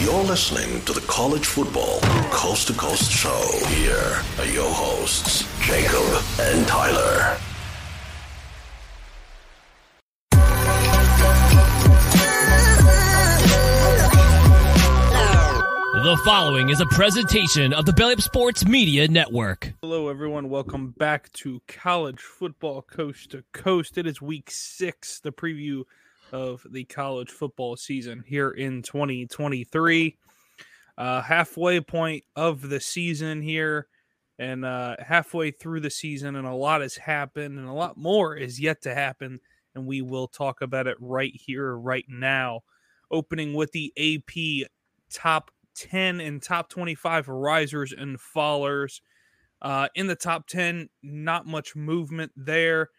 You're 0.00 0.22
listening 0.22 0.80
to 0.84 0.92
the 0.92 1.00
College 1.08 1.44
Football 1.44 1.98
Coast 2.30 2.68
to 2.68 2.72
Coast 2.72 3.10
Show. 3.10 3.50
Here 3.66 4.22
are 4.38 4.46
your 4.46 4.72
hosts, 4.72 5.44
Jacob 5.60 6.22
and 6.38 6.64
Tyler. 6.68 7.36
The 16.04 16.20
following 16.24 16.68
is 16.68 16.80
a 16.80 16.86
presentation 16.86 17.72
of 17.72 17.84
the 17.84 17.92
Belly 17.92 18.12
Up 18.12 18.20
Sports 18.20 18.64
Media 18.64 19.08
Network. 19.08 19.74
Hello, 19.82 20.08
everyone. 20.08 20.48
Welcome 20.48 20.92
back 20.96 21.32
to 21.32 21.60
College 21.66 22.20
Football 22.20 22.82
Coast 22.82 23.32
to 23.32 23.42
Coast. 23.52 23.98
It 23.98 24.06
is 24.06 24.22
week 24.22 24.48
six, 24.48 25.18
the 25.18 25.32
preview 25.32 25.82
of 26.32 26.66
the 26.70 26.84
college 26.84 27.30
football 27.30 27.76
season 27.76 28.24
here 28.26 28.50
in 28.50 28.82
2023. 28.82 30.16
Uh, 30.96 31.22
halfway 31.22 31.80
point 31.80 32.24
of 32.34 32.68
the 32.68 32.80
season 32.80 33.40
here, 33.40 33.86
and 34.38 34.64
uh, 34.64 34.96
halfway 34.98 35.50
through 35.50 35.80
the 35.80 35.90
season, 35.90 36.36
and 36.36 36.46
a 36.46 36.54
lot 36.54 36.80
has 36.80 36.96
happened, 36.96 37.58
and 37.58 37.68
a 37.68 37.72
lot 37.72 37.96
more 37.96 38.36
is 38.36 38.60
yet 38.60 38.82
to 38.82 38.94
happen. 38.94 39.40
And 39.74 39.86
we 39.86 40.02
will 40.02 40.26
talk 40.26 40.60
about 40.60 40.86
it 40.86 40.96
right 41.00 41.32
here, 41.34 41.76
right 41.76 42.04
now. 42.08 42.62
Opening 43.10 43.54
with 43.54 43.70
the 43.72 43.92
AP 43.96 44.68
top 45.10 45.50
10 45.76 46.20
and 46.20 46.42
top 46.42 46.68
25 46.68 47.28
risers 47.28 47.92
and 47.92 48.18
fallers. 48.18 49.00
Uh, 49.62 49.88
in 49.94 50.06
the 50.06 50.16
top 50.16 50.46
10, 50.46 50.88
not 51.02 51.46
much 51.46 51.74
movement 51.76 52.32
there. 52.36 52.90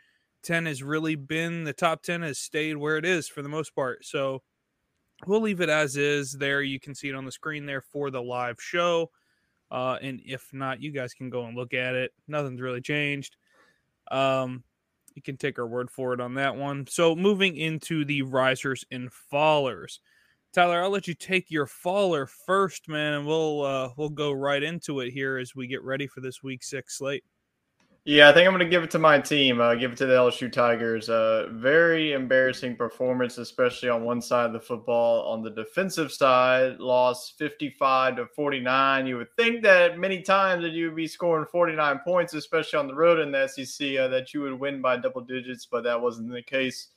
10 0.44 0.66
has 0.66 0.84
really 0.84 1.16
been 1.16 1.64
the 1.64 1.74
top 1.74 2.02
10 2.02 2.22
has 2.22 2.40
stayed 2.40 2.78
where 2.78 2.98
it 2.98 3.06
is 3.06 3.28
for 3.28 3.42
the 3.42 3.50
most 3.50 3.76
part. 3.76 4.06
So 4.06 4.42
we'll 5.28 5.42
leave 5.42 5.62
it 5.62 5.70
as 5.70 5.98
is 5.98 6.34
there. 6.34 6.62
You 6.62 6.80
can 6.80 6.96
see 6.96 7.10
it 7.10 7.16
on 7.16 7.26
the 7.26 7.32
screen 7.32 7.66
there 7.66 7.82
for 7.82 8.10
the 8.10 8.22
live 8.22 8.58
show. 8.60 9.12
Uh, 9.72 9.98
and 10.02 10.22
if 10.26 10.50
not, 10.52 10.82
you 10.82 10.92
guys 10.92 11.14
can 11.14 11.30
go 11.30 11.46
and 11.46 11.56
look 11.56 11.74
at 11.74 11.96
it. 11.96 12.12
Nothing's 12.28 12.62
really 12.62 12.82
changed. 12.82 13.36
Um, 14.10 14.64
you 15.16 15.22
can 15.22 15.38
take 15.38 15.60
our 15.60 15.68
word 15.68 15.92
for 15.92 16.14
it 16.14 16.22
on 16.22 16.36
that 16.36 16.56
one. 16.56 16.88
So 16.88 17.16
moving 17.16 17.58
into 17.58 18.06
the 18.06 18.22
risers 18.24 18.86
and 18.92 19.10
fallers. 19.32 20.00
Tyler, 20.52 20.82
I'll 20.82 20.90
let 20.90 21.08
you 21.08 21.14
take 21.14 21.52
your 21.52 21.68
faller 21.68 22.26
first, 22.26 22.90
man, 22.90 23.14
and 23.14 23.28
we'll 23.28 23.62
uh, 23.62 23.90
we'll 23.98 24.10
go 24.10 24.32
right 24.32 24.64
into 24.64 25.00
it 25.02 25.12
here 25.12 25.38
as 25.38 25.54
we 25.56 25.68
get 25.68 25.84
ready 25.84 26.08
for 26.08 26.22
this 26.22 26.42
week 26.42 26.64
six 26.64 26.98
slate. 26.98 27.24
Yeah, 28.06 28.30
I 28.30 28.34
think 28.34 28.48
I'm 28.48 28.54
going 28.54 28.66
to 28.66 28.70
give 28.70 28.84
it 28.84 28.92
to 28.92 29.00
my 29.00 29.20
team. 29.20 29.62
Uh, 29.62 29.76
give 29.76 29.92
it 29.92 29.98
to 29.98 30.06
the 30.06 30.16
LSU 30.16 30.52
Tigers. 30.52 31.10
Uh, 31.10 31.48
very 31.52 32.14
embarrassing 32.14 32.76
performance, 32.76 33.38
especially 33.38 33.90
on 33.90 34.04
one 34.04 34.22
side 34.22 34.48
of 34.48 34.54
the 34.54 34.60
football. 34.60 35.32
On 35.32 35.44
the 35.44 35.52
defensive 35.52 36.12
side, 36.12 36.80
lost 36.80 37.38
55 37.38 38.16
to 38.16 38.26
49. 38.26 39.06
You 39.06 39.18
would 39.18 39.36
think 39.36 39.62
that 39.64 40.00
many 40.00 40.22
times 40.22 40.64
that 40.64 40.72
you 40.72 40.86
would 40.86 40.96
be 40.96 41.08
scoring 41.08 41.46
49 41.52 42.00
points, 42.04 42.34
especially 42.34 42.80
on 42.80 42.88
the 42.88 42.96
road 42.96 43.20
in 43.20 43.32
the 43.32 43.48
SEC, 43.48 43.98
uh, 43.98 44.08
that 44.08 44.34
you 44.34 44.42
would 44.42 44.60
win 44.60 44.82
by 44.82 44.98
double 44.98 45.22
digits, 45.22 45.68
but 45.68 45.84
that 45.84 46.02
wasn't 46.02 46.32
the 46.32 46.42
case 46.42 46.88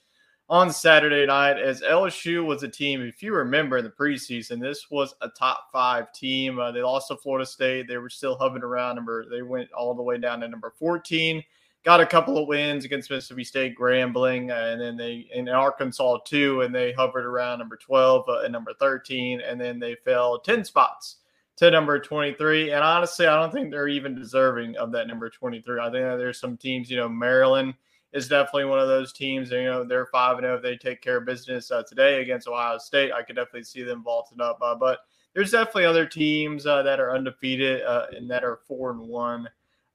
on 0.52 0.70
Saturday 0.70 1.24
night 1.24 1.58
as 1.58 1.80
LSU 1.80 2.44
was 2.44 2.62
a 2.62 2.68
team, 2.68 3.00
if 3.00 3.22
you 3.22 3.34
remember 3.34 3.78
in 3.78 3.84
the 3.84 3.90
preseason, 3.90 4.60
this 4.60 4.90
was 4.90 5.14
a 5.22 5.28
top 5.30 5.72
five 5.72 6.12
team. 6.12 6.58
Uh, 6.58 6.70
they 6.70 6.82
lost 6.82 7.08
to 7.08 7.16
Florida 7.16 7.46
State. 7.46 7.88
They 7.88 7.96
were 7.96 8.10
still 8.10 8.36
hovering 8.36 8.62
around 8.62 8.96
number, 8.96 9.24
they 9.30 9.40
went 9.40 9.72
all 9.72 9.94
the 9.94 10.02
way 10.02 10.18
down 10.18 10.40
to 10.40 10.48
number 10.48 10.70
14. 10.78 11.42
Got 11.84 12.02
a 12.02 12.06
couple 12.06 12.36
of 12.36 12.48
wins 12.48 12.84
against 12.84 13.10
Mississippi 13.10 13.44
State, 13.44 13.78
Grambling, 13.78 14.50
uh, 14.50 14.72
and 14.72 14.78
then 14.78 14.98
they 14.98 15.26
in 15.32 15.48
Arkansas 15.48 16.18
too, 16.26 16.60
and 16.60 16.74
they 16.74 16.92
hovered 16.92 17.24
around 17.24 17.60
number 17.60 17.78
12 17.78 18.28
uh, 18.28 18.40
and 18.40 18.52
number 18.52 18.74
13, 18.78 19.40
and 19.40 19.58
then 19.58 19.78
they 19.78 19.94
fell 20.04 20.38
10 20.38 20.66
spots 20.66 21.16
to 21.56 21.70
number 21.70 21.98
23. 21.98 22.72
And 22.72 22.84
honestly, 22.84 23.26
I 23.26 23.40
don't 23.40 23.52
think 23.52 23.70
they're 23.70 23.88
even 23.88 24.14
deserving 24.14 24.76
of 24.76 24.92
that 24.92 25.06
number 25.06 25.30
23. 25.30 25.80
I 25.80 25.84
think 25.84 25.94
there's 25.94 26.38
some 26.38 26.58
teams, 26.58 26.90
you 26.90 26.98
know, 26.98 27.08
Maryland 27.08 27.72
is 28.12 28.28
definitely 28.28 28.66
one 28.66 28.78
of 28.78 28.88
those 28.88 29.12
teams. 29.12 29.50
You 29.50 29.64
know, 29.64 29.84
they're 29.84 30.06
five 30.06 30.38
and 30.38 30.44
zero. 30.44 30.56
If 30.56 30.62
they 30.62 30.76
take 30.76 31.00
care 31.00 31.18
of 31.18 31.24
business 31.24 31.70
uh, 31.70 31.82
today 31.82 32.20
against 32.20 32.48
Ohio 32.48 32.78
State, 32.78 33.12
I 33.12 33.22
could 33.22 33.36
definitely 33.36 33.64
see 33.64 33.82
them 33.82 34.02
vaulting 34.02 34.40
up. 34.40 34.58
Uh, 34.60 34.74
but 34.74 35.00
there's 35.34 35.50
definitely 35.50 35.86
other 35.86 36.06
teams 36.06 36.66
uh, 36.66 36.82
that 36.82 37.00
are 37.00 37.14
undefeated 37.14 37.82
uh, 37.82 38.06
and 38.14 38.30
that 38.30 38.44
are 38.44 38.60
four 38.66 38.90
and 38.90 39.00
one. 39.00 39.48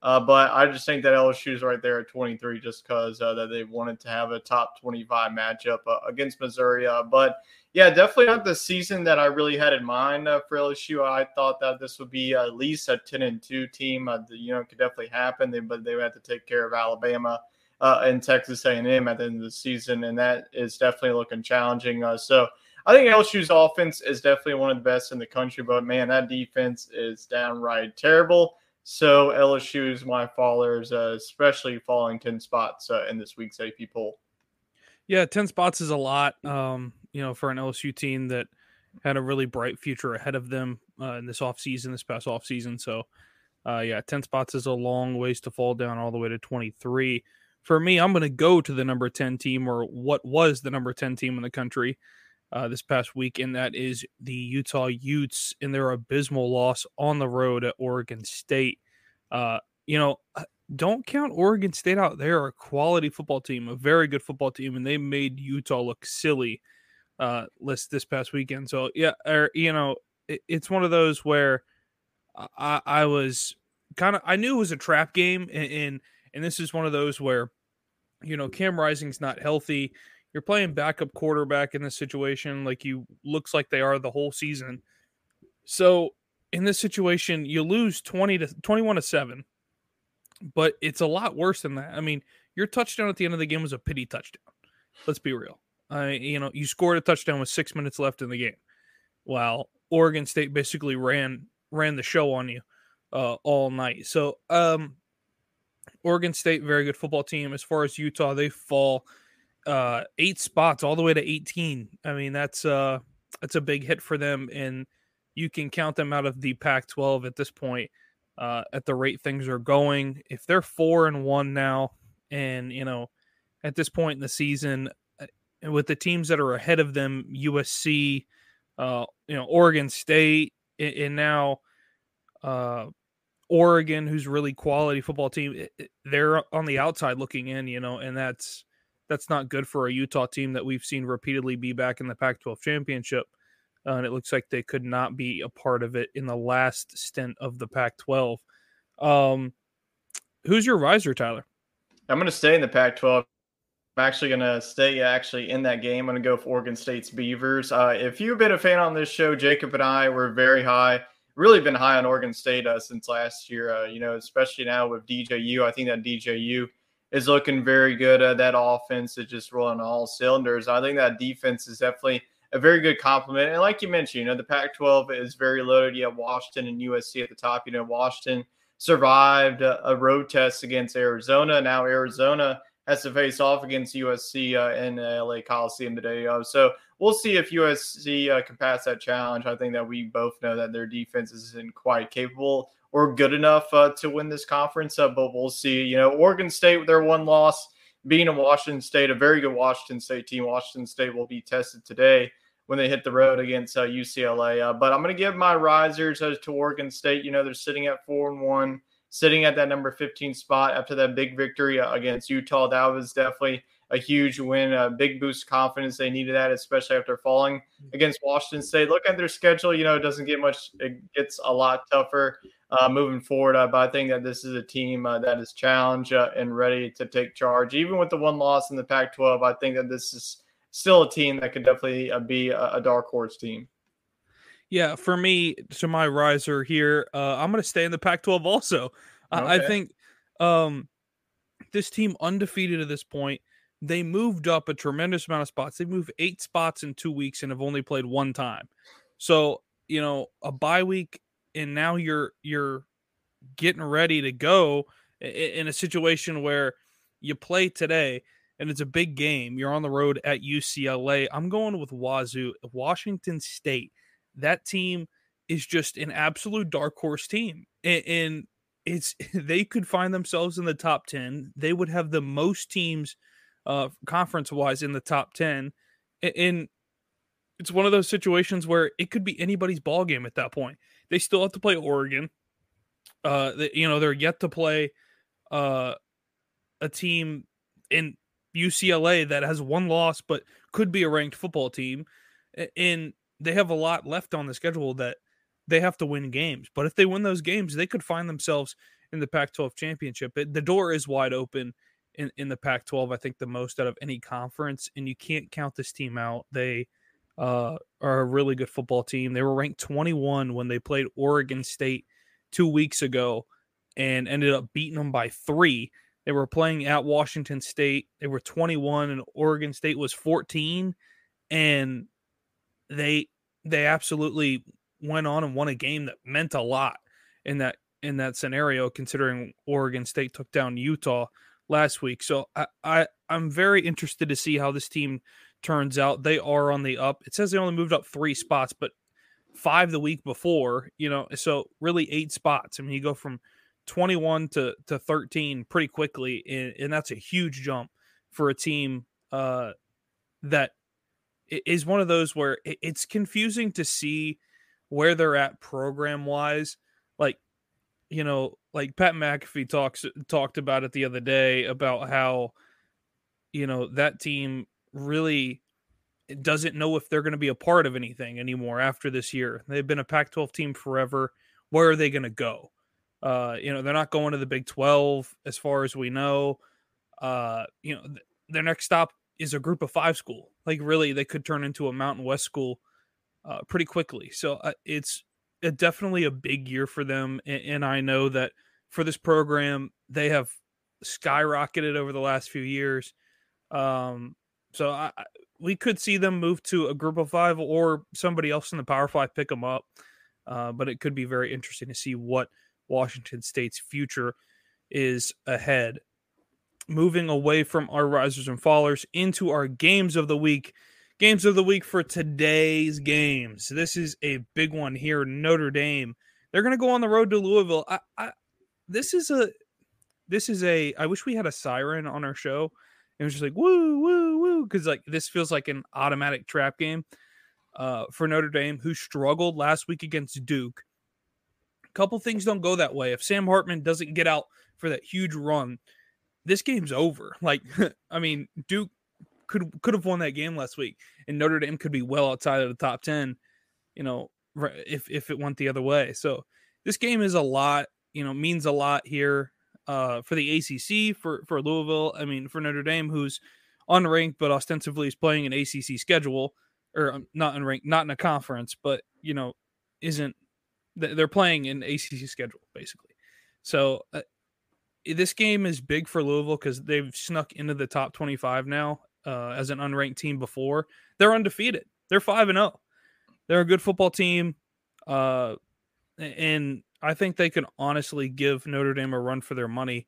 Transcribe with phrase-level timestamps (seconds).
[0.03, 3.33] Uh, but I just think that LSU is right there at 23 just because uh,
[3.33, 6.87] that they wanted to have a top 25 matchup against Missouri.
[7.11, 7.37] but
[7.73, 11.03] yeah, definitely not the season that I really had in mind for LSU.
[11.03, 14.09] I thought that this would be at least a 10 and 2 team.
[14.29, 16.73] you know, it could definitely happen, they, but they would have to take care of
[16.73, 17.39] Alabama
[17.81, 21.43] uh, in Texas A&M at the end of the season, and that is definitely looking
[21.43, 22.03] challenging.
[22.03, 22.47] Uh, so
[22.85, 26.07] I think LSU's offense is definitely one of the best in the country, but man,
[26.07, 28.55] that defense is downright terrible.
[28.83, 33.89] So LSU is my fallers, uh, especially falling ten spots uh, in this week's AP
[33.93, 34.19] poll.
[35.07, 36.43] Yeah, ten spots is a lot.
[36.45, 38.47] Um, you know, for an LSU team that
[39.03, 42.79] had a really bright future ahead of them uh, in this offseason, this past offseason.
[42.79, 43.03] So,
[43.65, 46.39] uh, yeah, ten spots is a long ways to fall down all the way to
[46.39, 47.25] twenty three
[47.67, 50.71] for me, I'm going to go to the number 10 team or what was the
[50.71, 51.97] number 10 team in the country
[52.53, 57.19] uh, this past week, and that is the Utah Utes in their abysmal loss on
[57.19, 58.79] the road at Oregon State.
[59.29, 60.45] Uh, you know, uh,
[60.77, 62.17] don't count Oregon State out.
[62.17, 66.05] They're a quality football team, a very good football team, and they made Utah look
[66.05, 66.61] silly
[67.19, 67.47] uh,
[67.91, 68.69] this past weekend.
[68.69, 69.97] So yeah, or er, you know,
[70.29, 71.63] it, it's one of those where
[72.57, 73.57] I, I was
[73.97, 76.01] kind of I knew it was a trap game, and, and
[76.33, 77.51] and this is one of those where
[78.23, 79.93] you know, Cam Rising's not healthy.
[80.33, 84.31] You're playing backup quarterback in this situation, like you looks like they are the whole
[84.31, 84.81] season.
[85.65, 86.11] So
[86.51, 89.45] in this situation, you lose 20 to 21 to 7.
[90.53, 91.93] But it's a lot worse than that.
[91.95, 92.21] I mean,
[92.55, 94.53] your touchdown at the end of the game was a pity touchdown.
[95.07, 95.59] Let's be real.
[95.89, 98.57] I you know, you scored a touchdown with 6 minutes left in the game.
[99.23, 102.61] While Oregon State basically ran ran the show on you
[103.11, 104.05] uh, all night.
[104.05, 104.95] So, um
[106.07, 107.51] Oregon State, very good football team.
[107.51, 109.05] As far as Utah, they fall
[109.65, 111.89] uh, eight spots all the way to 18.
[112.05, 112.99] I mean, that's uh,
[113.41, 114.87] that's a big hit for them, and
[115.35, 117.91] you can count them out of the Pac-12 at this point.
[118.37, 121.91] Uh, at the rate things are going, if they're four and one now,
[122.31, 123.09] and you know,
[123.63, 124.89] at this point in the season,
[125.19, 128.25] uh, with the teams that are ahead of them, USC,
[128.77, 131.59] uh, you know, Oregon State, and, and now
[132.43, 132.85] uh,
[133.49, 135.67] Oregon, who's really quality football team.
[136.05, 138.65] They're on the outside looking in, you know, and that's
[139.09, 142.15] that's not good for a Utah team that we've seen repeatedly be back in the
[142.15, 143.25] Pac-12 championship.
[143.85, 146.35] Uh, and it looks like they could not be a part of it in the
[146.35, 148.37] last stint of the Pac-12.
[148.99, 149.53] Um,
[150.45, 151.45] who's your riser, Tyler?
[152.09, 153.23] I'm going to stay in the Pac-12.
[153.97, 156.09] I'm actually going to stay actually in that game.
[156.09, 157.71] I'm going to go for Oregon State's Beavers.
[157.71, 161.01] Uh, if you've been a fan on this show, Jacob and I were very high,
[161.37, 163.73] really been high on Oregon State uh, since last year.
[163.73, 165.63] Uh, you know, especially now with DJU.
[165.63, 166.67] I think that DJU
[167.11, 168.21] is looking very good.
[168.21, 170.67] Uh, that offense is just rolling all cylinders.
[170.67, 172.23] I think that defense is definitely
[172.53, 173.51] a very good compliment.
[173.51, 175.95] And like you mentioned, you know, the Pac 12 is very loaded.
[175.95, 177.63] You have Washington and USC at the top.
[177.65, 178.45] You know, Washington
[178.77, 181.61] survived a, a road test against Arizona.
[181.61, 186.25] Now Arizona has to face off against USC uh, in LA Coliseum today.
[186.25, 189.45] Uh, so we'll see if USC uh, can pass that challenge.
[189.45, 193.67] I think that we both know that their defense isn't quite capable or good enough
[193.73, 195.83] uh, to win this conference, uh, but we'll see.
[195.83, 197.67] You know, Oregon State with their one loss,
[198.07, 200.45] being a Washington State, a very good Washington State team.
[200.45, 202.31] Washington State will be tested today
[202.67, 204.61] when they hit the road against UCLA.
[204.61, 207.25] Uh, but I'm going to give my risers to Oregon State.
[207.25, 210.95] You know, they're sitting at four and one sitting at that number 15 spot after
[210.95, 212.67] that big victory against Utah.
[212.67, 215.97] That was definitely a huge win, a big boost of confidence.
[215.97, 217.61] They needed that, especially after falling
[217.93, 218.89] against Washington State.
[218.89, 219.73] Look at their schedule.
[219.73, 222.39] You know, it doesn't get much, it gets a lot tougher
[222.71, 223.55] uh, moving forward.
[223.55, 226.55] Uh, but I think that this is a team uh, that is challenged uh, and
[226.55, 227.73] ready to take charge.
[227.73, 231.03] Even with the one loss in the Pac 12, I think that this is still
[231.03, 233.67] a team that could definitely uh, be a, a dark horse team.
[234.69, 238.43] Yeah, for me, to my riser here, uh, I'm going to stay in the Pac-12
[238.45, 238.85] also.
[238.85, 238.91] Okay.
[239.31, 239.91] I, I think
[240.39, 240.89] um,
[241.71, 243.41] this team undefeated at this point.
[243.81, 245.77] They moved up a tremendous amount of spots.
[245.77, 248.67] They moved eight spots in two weeks and have only played one time.
[249.17, 251.19] So you know a bye week,
[251.55, 252.85] and now you're you're
[253.55, 254.85] getting ready to go
[255.21, 256.73] in a situation where
[257.21, 258.23] you play today
[258.59, 259.57] and it's a big game.
[259.57, 261.27] You're on the road at UCLA.
[261.31, 263.91] I'm going with Wazoo, Washington State
[264.37, 265.07] that team
[265.47, 267.65] is just an absolute dark horse team.
[267.83, 268.47] And, and
[268.85, 271.53] it's they could find themselves in the top 10.
[271.55, 273.15] They would have the most teams
[273.65, 275.73] uh, conference wise in the top 10.
[276.21, 276.67] And
[277.59, 280.77] it's one of those situations where it could be anybody's ball game at that point.
[281.09, 282.29] They still have to play Oregon.
[283.23, 284.91] Uh, you know, they're yet to play
[285.51, 285.95] uh,
[286.81, 287.45] a team
[287.89, 288.15] in
[288.55, 292.05] UCLA that has one loss but could be a ranked football team.
[292.75, 295.17] And they have a lot left on the schedule that
[295.67, 296.69] they have to win games.
[296.73, 298.75] But if they win those games, they could find themselves
[299.11, 300.37] in the Pac 12 championship.
[300.37, 301.73] It, the door is wide open
[302.15, 304.89] in, in the Pac 12, I think the most out of any conference.
[304.95, 306.45] And you can't count this team out.
[306.51, 306.87] They
[307.37, 309.33] uh, are a really good football team.
[309.33, 312.05] They were ranked 21 when they played Oregon State
[312.51, 313.45] two weeks ago
[313.95, 315.91] and ended up beating them by three.
[316.25, 318.07] They were playing at Washington State.
[318.19, 320.95] They were 21 and Oregon State was 14.
[321.51, 322.05] And
[322.89, 323.27] they
[323.65, 324.63] they absolutely
[325.01, 326.97] went on and won a game that meant a lot
[327.45, 331.25] in that in that scenario considering Oregon State took down Utah
[331.69, 332.23] last week.
[332.23, 335.21] So I, I I'm very interested to see how this team
[335.63, 336.23] turns out.
[336.23, 337.23] They are on the up.
[337.25, 338.91] It says they only moved up 3 spots, but
[339.55, 342.79] 5 the week before, you know, so really 8 spots.
[342.79, 343.39] I mean, you go from
[343.87, 347.89] 21 to to 13 pretty quickly and, and that's a huge jump
[348.31, 349.71] for a team uh
[350.43, 350.71] that
[351.49, 354.39] is one of those where it's confusing to see
[354.89, 356.77] where they're at program wise.
[357.17, 357.37] Like,
[358.09, 362.53] you know, like Pat McAfee talks talked about it the other day about how,
[363.51, 365.61] you know, that team really
[366.41, 369.63] doesn't know if they're going to be a part of anything anymore after this year.
[369.67, 371.31] They've been a Pac-12 team forever.
[371.69, 372.71] Where are they going to go?
[373.21, 376.59] Uh, you know, they're not going to the Big 12 as far as we know.
[377.21, 380.49] Uh, you know, th- their next stop is a group of five school.
[380.65, 382.79] Like really, they could turn into a Mountain West school
[383.45, 384.29] uh, pretty quickly.
[384.31, 385.23] So uh, it's
[385.63, 388.51] a, definitely a big year for them, and, and, I know that
[388.89, 390.49] for this program, they have
[391.03, 393.13] skyrocketed over the last few years.
[393.71, 394.35] Um,
[394.73, 395.11] so I,
[395.59, 398.83] we could see them move to a group of five or somebody else in the
[398.83, 399.85] Power Five pick them up.
[400.45, 402.49] Uh, but it could be very interesting to see what
[402.87, 404.33] Washington State's future
[404.89, 405.99] is ahead
[406.87, 410.73] moving away from our risers and fallers into our games of the week.
[411.19, 413.69] Games of the week for today's games.
[413.69, 415.25] This is a big one here.
[415.25, 416.15] Notre Dame.
[416.51, 417.85] They're going to go on the road to Louisville.
[417.87, 418.31] I, I,
[418.87, 419.49] this is a,
[420.27, 420.93] this is a.
[420.95, 422.71] I wish we had a siren on our show.
[423.19, 426.77] It was just like woo, woo, woo, because like this feels like an automatic trap
[426.77, 427.03] game.
[427.75, 430.81] uh, for Notre Dame, who struggled last week against Duke.
[431.85, 433.13] A couple things don't go that way.
[433.13, 434.45] If Sam Hartman doesn't get out
[434.77, 435.77] for that huge run,
[436.47, 437.35] this game's over.
[437.41, 437.61] Like,
[438.11, 438.89] I mean, Duke
[439.47, 442.61] could could have won that game last week, and Notre Dame could be well outside
[442.61, 443.35] of the top ten.
[443.95, 446.13] You know, if if it went the other way.
[446.13, 446.45] So
[446.85, 447.87] this game is a lot.
[448.13, 449.51] You know, means a lot here
[449.87, 452.15] uh, for the ACC for for Louisville.
[452.17, 453.39] I mean, for Notre Dame, who's
[453.89, 456.53] unranked but ostensibly is playing an ACC schedule,
[456.95, 459.53] or um, not unranked, not in a conference, but you know,
[460.01, 460.35] isn't
[460.95, 463.11] they're playing an ACC schedule basically.
[463.61, 464.21] So uh,
[465.13, 469.49] this game is big for Louisville because they've snuck into the top 25 now uh,
[469.49, 470.87] as an unranked team before.
[471.19, 471.85] They're undefeated.
[472.09, 472.73] They're five and zero.
[472.75, 472.79] Oh.
[473.47, 474.55] They're a good football team,
[475.05, 475.55] uh,
[476.19, 480.05] and I think they can honestly give Notre Dame a run for their money,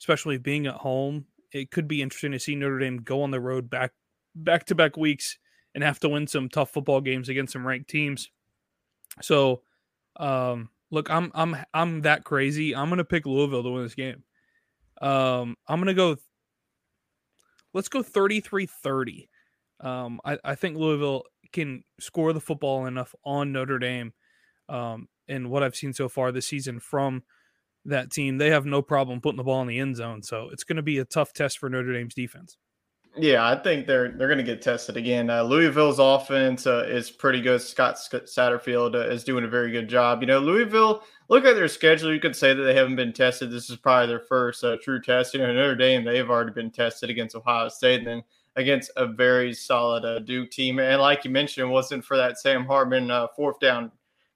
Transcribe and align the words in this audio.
especially 0.00 0.38
being 0.38 0.66
at 0.66 0.74
home. 0.74 1.26
It 1.52 1.70
could 1.70 1.86
be 1.86 2.02
interesting 2.02 2.32
to 2.32 2.40
see 2.40 2.56
Notre 2.56 2.78
Dame 2.78 2.98
go 2.98 3.22
on 3.22 3.30
the 3.30 3.40
road 3.40 3.70
back 3.70 3.92
back 4.34 4.66
to 4.66 4.74
back 4.74 4.96
weeks 4.96 5.38
and 5.74 5.84
have 5.84 6.00
to 6.00 6.08
win 6.08 6.26
some 6.26 6.48
tough 6.48 6.70
football 6.70 7.00
games 7.00 7.28
against 7.28 7.52
some 7.52 7.66
ranked 7.66 7.88
teams. 7.88 8.28
So, 9.22 9.62
um, 10.16 10.70
look, 10.90 11.10
I'm 11.10 11.30
I'm 11.34 11.56
I'm 11.72 12.02
that 12.02 12.24
crazy. 12.24 12.74
I'm 12.74 12.88
gonna 12.88 13.04
pick 13.04 13.26
Louisville 13.26 13.62
to 13.62 13.70
win 13.70 13.82
this 13.84 13.94
game. 13.94 14.24
Um, 15.00 15.56
I'm 15.66 15.80
gonna 15.80 15.94
go 15.94 16.16
let's 17.72 17.88
go 17.88 18.02
33 18.02 18.66
30. 18.66 19.28
Um, 19.80 20.20
I, 20.24 20.38
I 20.44 20.54
think 20.54 20.76
Louisville 20.76 21.24
can 21.52 21.82
score 21.98 22.32
the 22.32 22.40
football 22.40 22.86
enough 22.86 23.14
on 23.24 23.52
Notre 23.52 23.78
Dame. 23.78 24.12
Um, 24.68 25.08
and 25.28 25.50
what 25.50 25.62
I've 25.62 25.76
seen 25.76 25.92
so 25.92 26.08
far 26.08 26.32
this 26.32 26.46
season 26.46 26.80
from 26.80 27.22
that 27.84 28.10
team, 28.10 28.38
they 28.38 28.50
have 28.50 28.66
no 28.66 28.82
problem 28.82 29.20
putting 29.20 29.36
the 29.36 29.44
ball 29.44 29.62
in 29.62 29.68
the 29.68 29.78
end 29.78 29.96
zone. 29.96 30.22
So 30.22 30.48
it's 30.52 30.64
going 30.64 30.76
to 30.76 30.82
be 30.82 30.98
a 30.98 31.04
tough 31.04 31.32
test 31.32 31.58
for 31.58 31.68
Notre 31.68 31.92
Dame's 31.92 32.14
defense. 32.14 32.56
Yeah, 33.16 33.44
I 33.44 33.56
think 33.56 33.86
they're 33.86 34.12
they're 34.12 34.28
going 34.28 34.38
to 34.38 34.44
get 34.44 34.62
tested 34.62 34.96
again. 34.96 35.30
Uh, 35.30 35.42
Louisville's 35.42 35.98
offense 35.98 36.66
uh, 36.66 36.86
is 36.88 37.10
pretty 37.10 37.40
good. 37.40 37.60
Scott 37.60 37.96
Satterfield 37.96 38.94
uh, 38.94 39.08
is 39.08 39.24
doing 39.24 39.44
a 39.44 39.48
very 39.48 39.72
good 39.72 39.88
job. 39.88 40.20
You 40.20 40.28
know, 40.28 40.38
Louisville. 40.38 41.02
Look 41.28 41.44
at 41.44 41.54
their 41.54 41.68
schedule. 41.68 42.12
You 42.12 42.20
could 42.20 42.34
say 42.34 42.54
that 42.54 42.62
they 42.62 42.74
haven't 42.74 42.96
been 42.96 43.12
tested. 43.12 43.50
This 43.50 43.70
is 43.70 43.76
probably 43.76 44.08
their 44.08 44.20
first 44.20 44.64
uh, 44.64 44.76
true 44.82 45.00
test. 45.00 45.34
You 45.34 45.40
know, 45.40 45.52
Notre 45.52 45.76
Dame 45.76 46.04
they've 46.04 46.28
already 46.28 46.52
been 46.52 46.70
tested 46.70 47.10
against 47.10 47.34
Ohio 47.34 47.68
State 47.68 47.98
and 47.98 48.06
then 48.06 48.22
against 48.56 48.90
a 48.96 49.06
very 49.06 49.54
solid 49.54 50.04
uh, 50.04 50.20
Duke 50.20 50.50
team. 50.50 50.78
And 50.78 51.00
like 51.00 51.24
you 51.24 51.30
mentioned, 51.30 51.68
it 51.68 51.72
wasn't 51.72 52.04
for 52.04 52.16
that 52.16 52.38
Sam 52.38 52.64
Hartman 52.64 53.10
uh, 53.10 53.28
fourth 53.34 53.58
down 53.58 53.90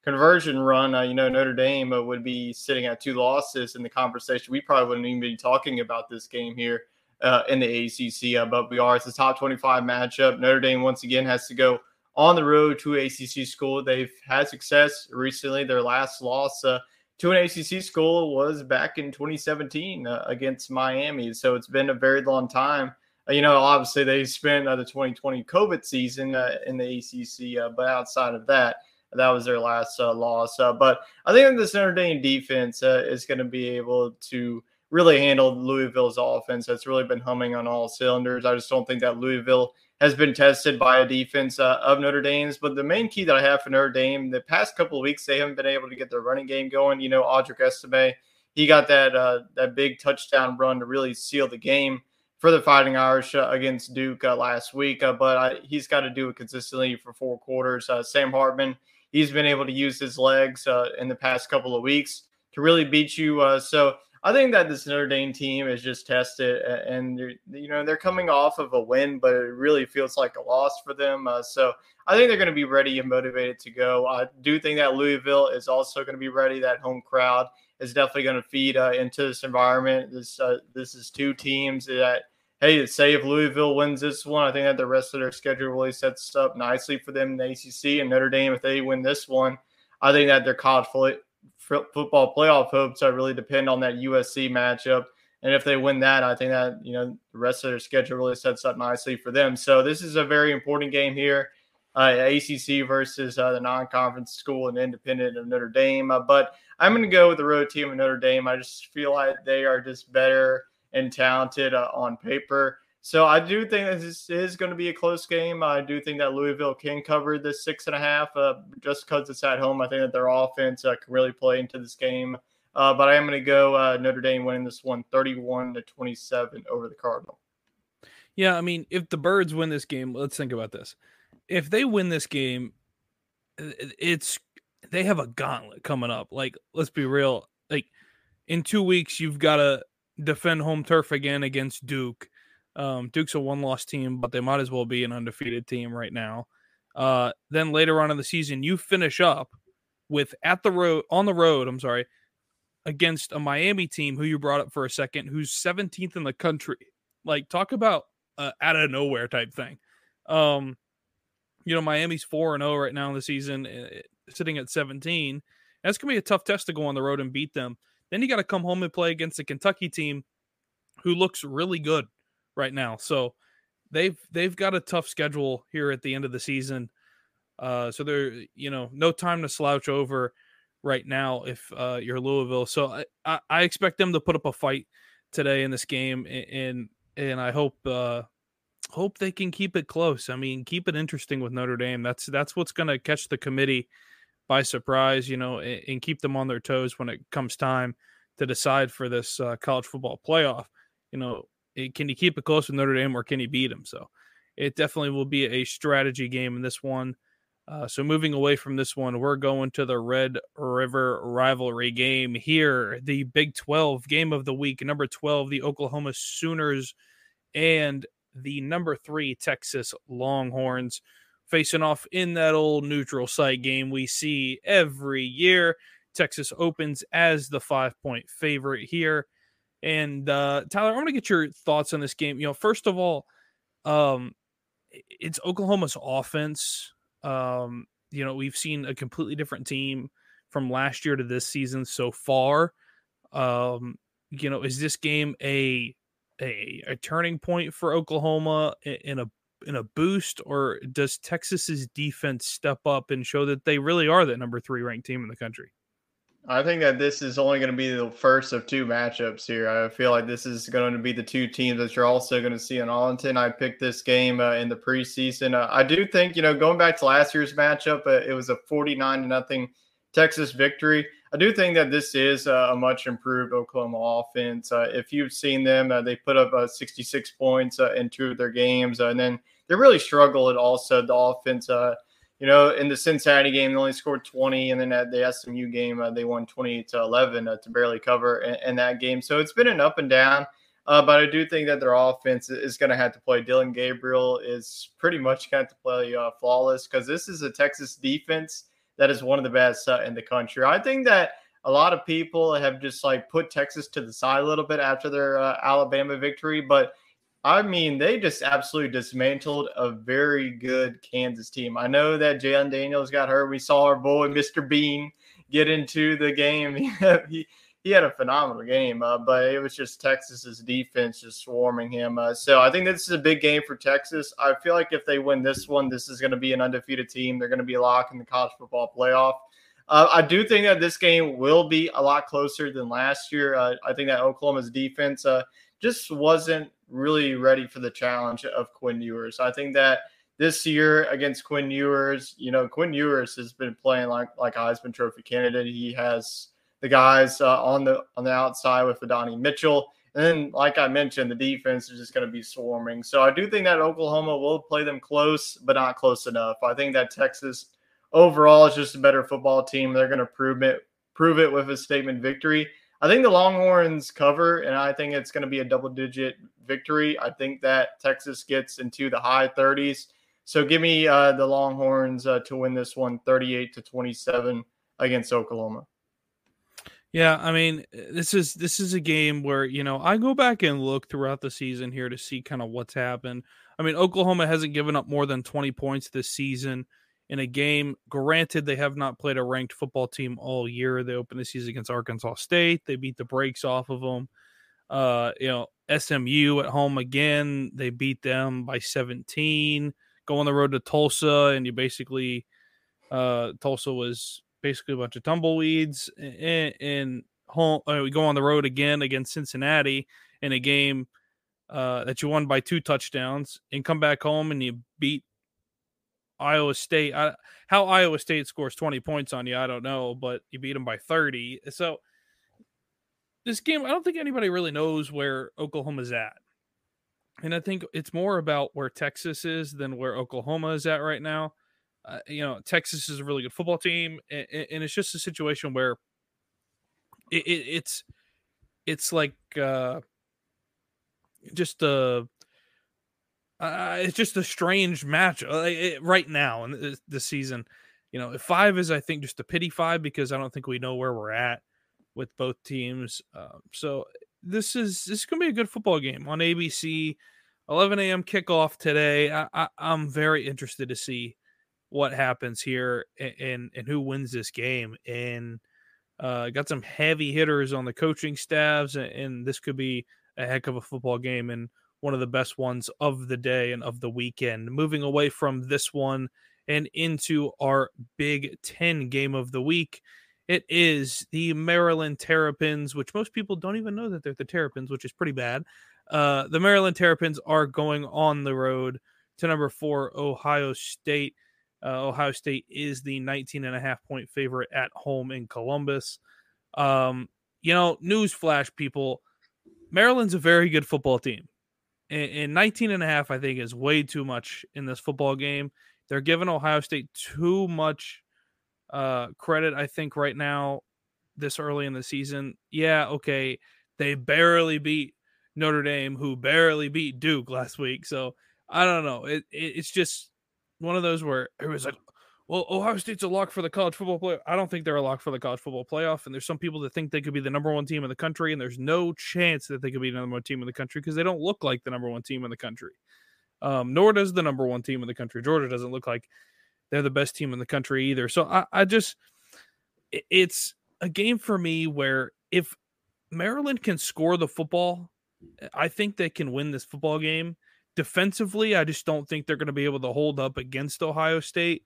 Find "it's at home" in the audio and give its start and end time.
119.28-119.82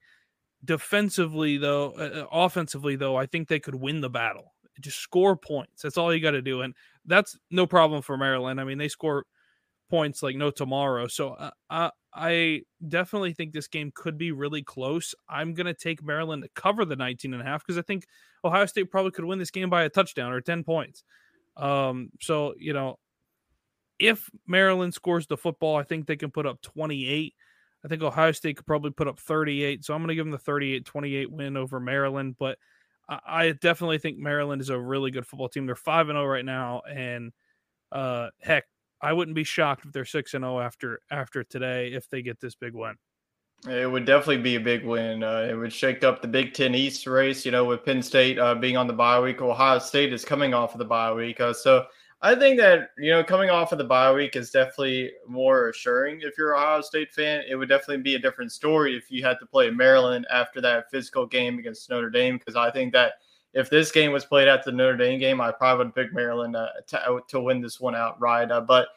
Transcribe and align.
Defensively, 0.63 1.57
though, 1.57 1.91
uh, 1.91 2.21
uh, 2.21 2.25
offensively, 2.31 2.95
though, 2.95 3.15
I 3.15 3.25
think 3.25 3.47
they 3.47 3.59
could 3.59 3.75
win 3.75 4.01
the 4.01 4.09
battle. 4.09 4.53
Just 4.81 4.99
score 4.99 5.35
points. 5.35 5.81
That's 5.81 5.97
all 5.97 6.13
you 6.13 6.21
got 6.21 6.31
to 6.31 6.41
do. 6.41 6.61
And 6.61 6.73
that's 7.05 7.37
no 7.49 7.65
problem 7.65 8.01
for 8.01 8.17
Maryland. 8.17 8.59
I 8.59 8.63
mean, 8.63 8.77
they 8.77 8.87
score 8.87 9.25
points 9.89 10.21
like 10.21 10.35
no 10.35 10.51
tomorrow. 10.51 11.07
So 11.07 11.31
uh, 11.31 11.51
I, 11.69 11.91
I 12.13 12.61
definitely 12.87 13.33
think 13.33 13.53
this 13.53 13.67
game 13.67 13.91
could 13.93 14.17
be 14.17 14.31
really 14.31 14.63
close. 14.63 15.15
I'm 15.27 15.53
going 15.53 15.65
to 15.65 15.73
take 15.73 16.03
Maryland 16.03 16.43
to 16.43 16.49
cover 16.55 16.85
the 16.85 16.95
19 16.95 17.33
and 17.33 17.41
a 17.41 17.45
half 17.45 17.65
because 17.65 17.77
I 17.77 17.81
think 17.81 18.05
Ohio 18.43 18.65
State 18.65 18.91
probably 18.91 19.11
could 19.11 19.25
win 19.25 19.39
this 19.39 19.51
game 19.51 19.69
by 19.69 19.83
a 19.83 19.89
touchdown 19.89 20.31
or 20.31 20.41
10 20.41 20.63
points. 20.63 21.03
Um, 21.57 22.09
so, 22.21 22.53
you 22.57 22.73
know, 22.73 22.97
if 23.99 24.29
Maryland 24.47 24.93
scores 24.93 25.27
the 25.27 25.37
football, 25.37 25.75
I 25.75 25.83
think 25.83 26.07
they 26.07 26.15
can 26.15 26.31
put 26.31 26.45
up 26.45 26.61
28. 26.61 27.33
I 27.83 27.87
think 27.87 28.01
Ohio 28.01 28.31
State 28.31 28.57
could 28.57 28.65
probably 28.65 28.91
put 28.91 29.07
up 29.07 29.19
38. 29.19 29.85
So 29.85 29.93
I'm 29.93 30.01
going 30.01 30.09
to 30.09 30.15
give 30.15 30.25
them 30.25 30.31
the 30.31 30.37
38 30.37 30.85
28 30.85 31.31
win 31.31 31.57
over 31.57 31.79
Maryland. 31.79 32.35
But 32.37 32.57
I, 33.07 33.51
definitely 33.53 33.97
think 33.97 34.17
Maryland 34.17 34.61
is 34.61 34.69
a 34.69 34.79
really 34.79 35.11
good 35.11 35.25
football 35.25 35.49
team. 35.49 35.65
They're 35.65 35.75
5 35.75 36.09
and 36.09 36.17
0 36.17 36.25
right 36.25 36.45
now. 36.45 36.81
And 36.89 37.31
uh, 37.91 38.29
heck, 38.41 38.65
I 39.01 39.13
wouldn't 39.13 39.35
be 39.35 39.43
shocked 39.43 39.85
if 39.85 39.91
they're 39.91 40.05
6 40.05 40.33
and 40.33 40.43
0 40.43 40.59
after 40.59 41.01
after 41.09 41.43
today 41.43 41.93
if 41.93 42.09
they 42.09 42.21
get 42.21 42.39
this 42.39 42.55
big 42.55 42.73
win. 42.73 42.95
It 43.67 43.91
would 43.91 44.05
definitely 44.05 44.37
be 44.37 44.55
a 44.55 44.59
big 44.59 44.85
win. 44.85 45.21
Uh, 45.21 45.47
it 45.49 45.53
would 45.53 45.73
shake 45.73 46.03
up 46.05 46.21
the 46.21 46.29
Big 46.29 46.53
Ten 46.53 46.73
East 46.73 47.05
race, 47.05 47.45
you 47.45 47.51
know, 47.51 47.65
with 47.65 47.83
Penn 47.83 48.01
State 48.01 48.39
uh, 48.39 48.55
being 48.55 48.77
on 48.77 48.87
the 48.87 48.93
bye 48.93 49.19
week. 49.19 49.41
Ohio 49.41 49.79
State 49.79 50.13
is 50.13 50.23
coming 50.23 50.53
off 50.53 50.73
of 50.73 50.79
the 50.79 50.85
bye 50.85 51.11
week. 51.11 51.41
Uh, 51.41 51.51
so 51.51 51.85
I 52.21 52.35
think 52.35 52.59
that 52.59 52.89
you 52.97 53.11
know 53.11 53.23
coming 53.23 53.49
off 53.49 53.71
of 53.71 53.77
the 53.77 53.85
bye 53.85 54.11
week 54.11 54.35
is 54.35 54.51
definitely 54.51 55.11
more 55.25 55.69
assuring. 55.69 56.19
If 56.21 56.37
you're 56.37 56.51
a 56.51 56.57
Ohio 56.57 56.81
State 56.81 57.13
fan, 57.13 57.43
it 57.47 57.55
would 57.55 57.69
definitely 57.69 58.03
be 58.03 58.15
a 58.15 58.19
different 58.19 58.51
story 58.51 58.97
if 58.97 59.09
you 59.09 59.23
had 59.23 59.39
to 59.39 59.45
play 59.45 59.69
Maryland 59.69 60.27
after 60.29 60.59
that 60.61 60.91
physical 60.91 61.25
game 61.25 61.59
against 61.59 61.89
Notre 61.89 62.09
Dame. 62.09 62.37
Because 62.37 62.57
I 62.57 62.71
think 62.71 62.91
that 62.93 63.13
if 63.53 63.69
this 63.69 63.91
game 63.91 64.11
was 64.11 64.25
played 64.25 64.49
at 64.49 64.65
the 64.65 64.71
Notre 64.71 64.97
Dame 64.97 65.19
game, 65.19 65.39
I 65.39 65.51
probably 65.51 65.85
would 65.85 65.95
pick 65.95 66.13
Maryland 66.13 66.57
uh, 66.57 66.67
to, 66.87 67.21
to 67.29 67.39
win 67.39 67.61
this 67.61 67.79
one 67.79 67.95
outright. 67.95 68.51
Uh, 68.51 68.61
but 68.61 68.89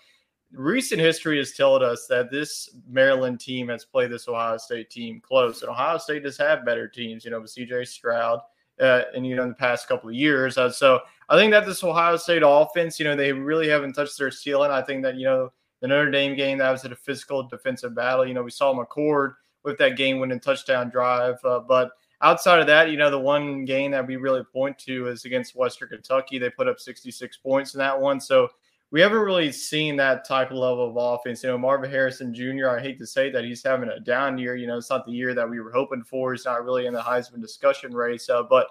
recent 0.52 1.00
history 1.00 1.38
has 1.38 1.52
told 1.52 1.82
us 1.82 2.06
that 2.08 2.30
this 2.30 2.70
Maryland 2.88 3.38
team 3.38 3.68
has 3.68 3.84
played 3.84 4.10
this 4.10 4.26
Ohio 4.26 4.56
State 4.56 4.90
team 4.90 5.20
close, 5.20 5.62
and 5.62 5.70
Ohio 5.70 5.96
State 5.96 6.24
does 6.24 6.36
have 6.38 6.64
better 6.64 6.88
teams. 6.88 7.24
You 7.24 7.30
know, 7.30 7.40
with 7.40 7.50
C.J. 7.50 7.84
Stroud 7.84 8.40
uh, 8.80 9.02
and 9.14 9.26
you 9.26 9.36
know 9.36 9.42
in 9.42 9.50
the 9.50 9.54
past 9.54 9.88
couple 9.88 10.08
of 10.08 10.14
years. 10.14 10.58
Uh, 10.58 10.70
so 10.70 11.00
I 11.32 11.36
think 11.36 11.50
that 11.52 11.64
this 11.64 11.82
Ohio 11.82 12.18
State 12.18 12.42
offense, 12.44 12.98
you 12.98 13.06
know, 13.06 13.16
they 13.16 13.32
really 13.32 13.66
haven't 13.66 13.94
touched 13.94 14.18
their 14.18 14.30
ceiling. 14.30 14.70
I 14.70 14.82
think 14.82 15.02
that 15.02 15.16
you 15.16 15.24
know 15.24 15.50
the 15.80 15.88
Notre 15.88 16.10
Dame 16.10 16.36
game 16.36 16.58
that 16.58 16.70
was 16.70 16.84
a 16.84 16.94
physical 16.94 17.42
defensive 17.48 17.94
battle. 17.94 18.26
You 18.26 18.34
know, 18.34 18.42
we 18.42 18.50
saw 18.50 18.74
McCord 18.74 19.36
with 19.64 19.78
that 19.78 19.96
game-winning 19.96 20.40
touchdown 20.40 20.90
drive, 20.90 21.36
uh, 21.42 21.60
but 21.60 21.92
outside 22.20 22.60
of 22.60 22.66
that, 22.66 22.90
you 22.90 22.98
know, 22.98 23.10
the 23.10 23.18
one 23.18 23.64
game 23.64 23.92
that 23.92 24.06
we 24.06 24.16
really 24.16 24.44
point 24.44 24.78
to 24.80 25.08
is 25.08 25.24
against 25.24 25.56
Western 25.56 25.88
Kentucky. 25.88 26.38
They 26.38 26.50
put 26.50 26.68
up 26.68 26.78
66 26.78 27.38
points 27.38 27.72
in 27.72 27.78
that 27.78 27.98
one. 27.98 28.20
So 28.20 28.48
we 28.90 29.00
haven't 29.00 29.20
really 29.20 29.50
seen 29.52 29.96
that 29.96 30.28
type 30.28 30.50
of 30.50 30.58
level 30.58 30.90
of 30.90 30.96
offense. 30.98 31.42
You 31.42 31.48
know, 31.48 31.56
Marvin 31.56 31.90
Harrison 31.90 32.34
Jr., 32.34 32.68
I 32.68 32.78
hate 32.78 32.98
to 32.98 33.06
say 33.06 33.30
that 33.30 33.42
he's 33.42 33.62
having 33.62 33.88
a 33.88 34.00
down 34.00 34.36
year. 34.36 34.54
You 34.54 34.66
know, 34.66 34.76
it's 34.76 34.90
not 34.90 35.06
the 35.06 35.12
year 35.12 35.32
that 35.32 35.48
we 35.48 35.60
were 35.60 35.72
hoping 35.72 36.04
for. 36.04 36.34
He's 36.34 36.44
not 36.44 36.62
really 36.62 36.84
in 36.84 36.92
the 36.92 37.00
Heisman 37.00 37.40
discussion 37.40 37.94
race. 37.94 38.28
Uh, 38.28 38.42
but 38.42 38.66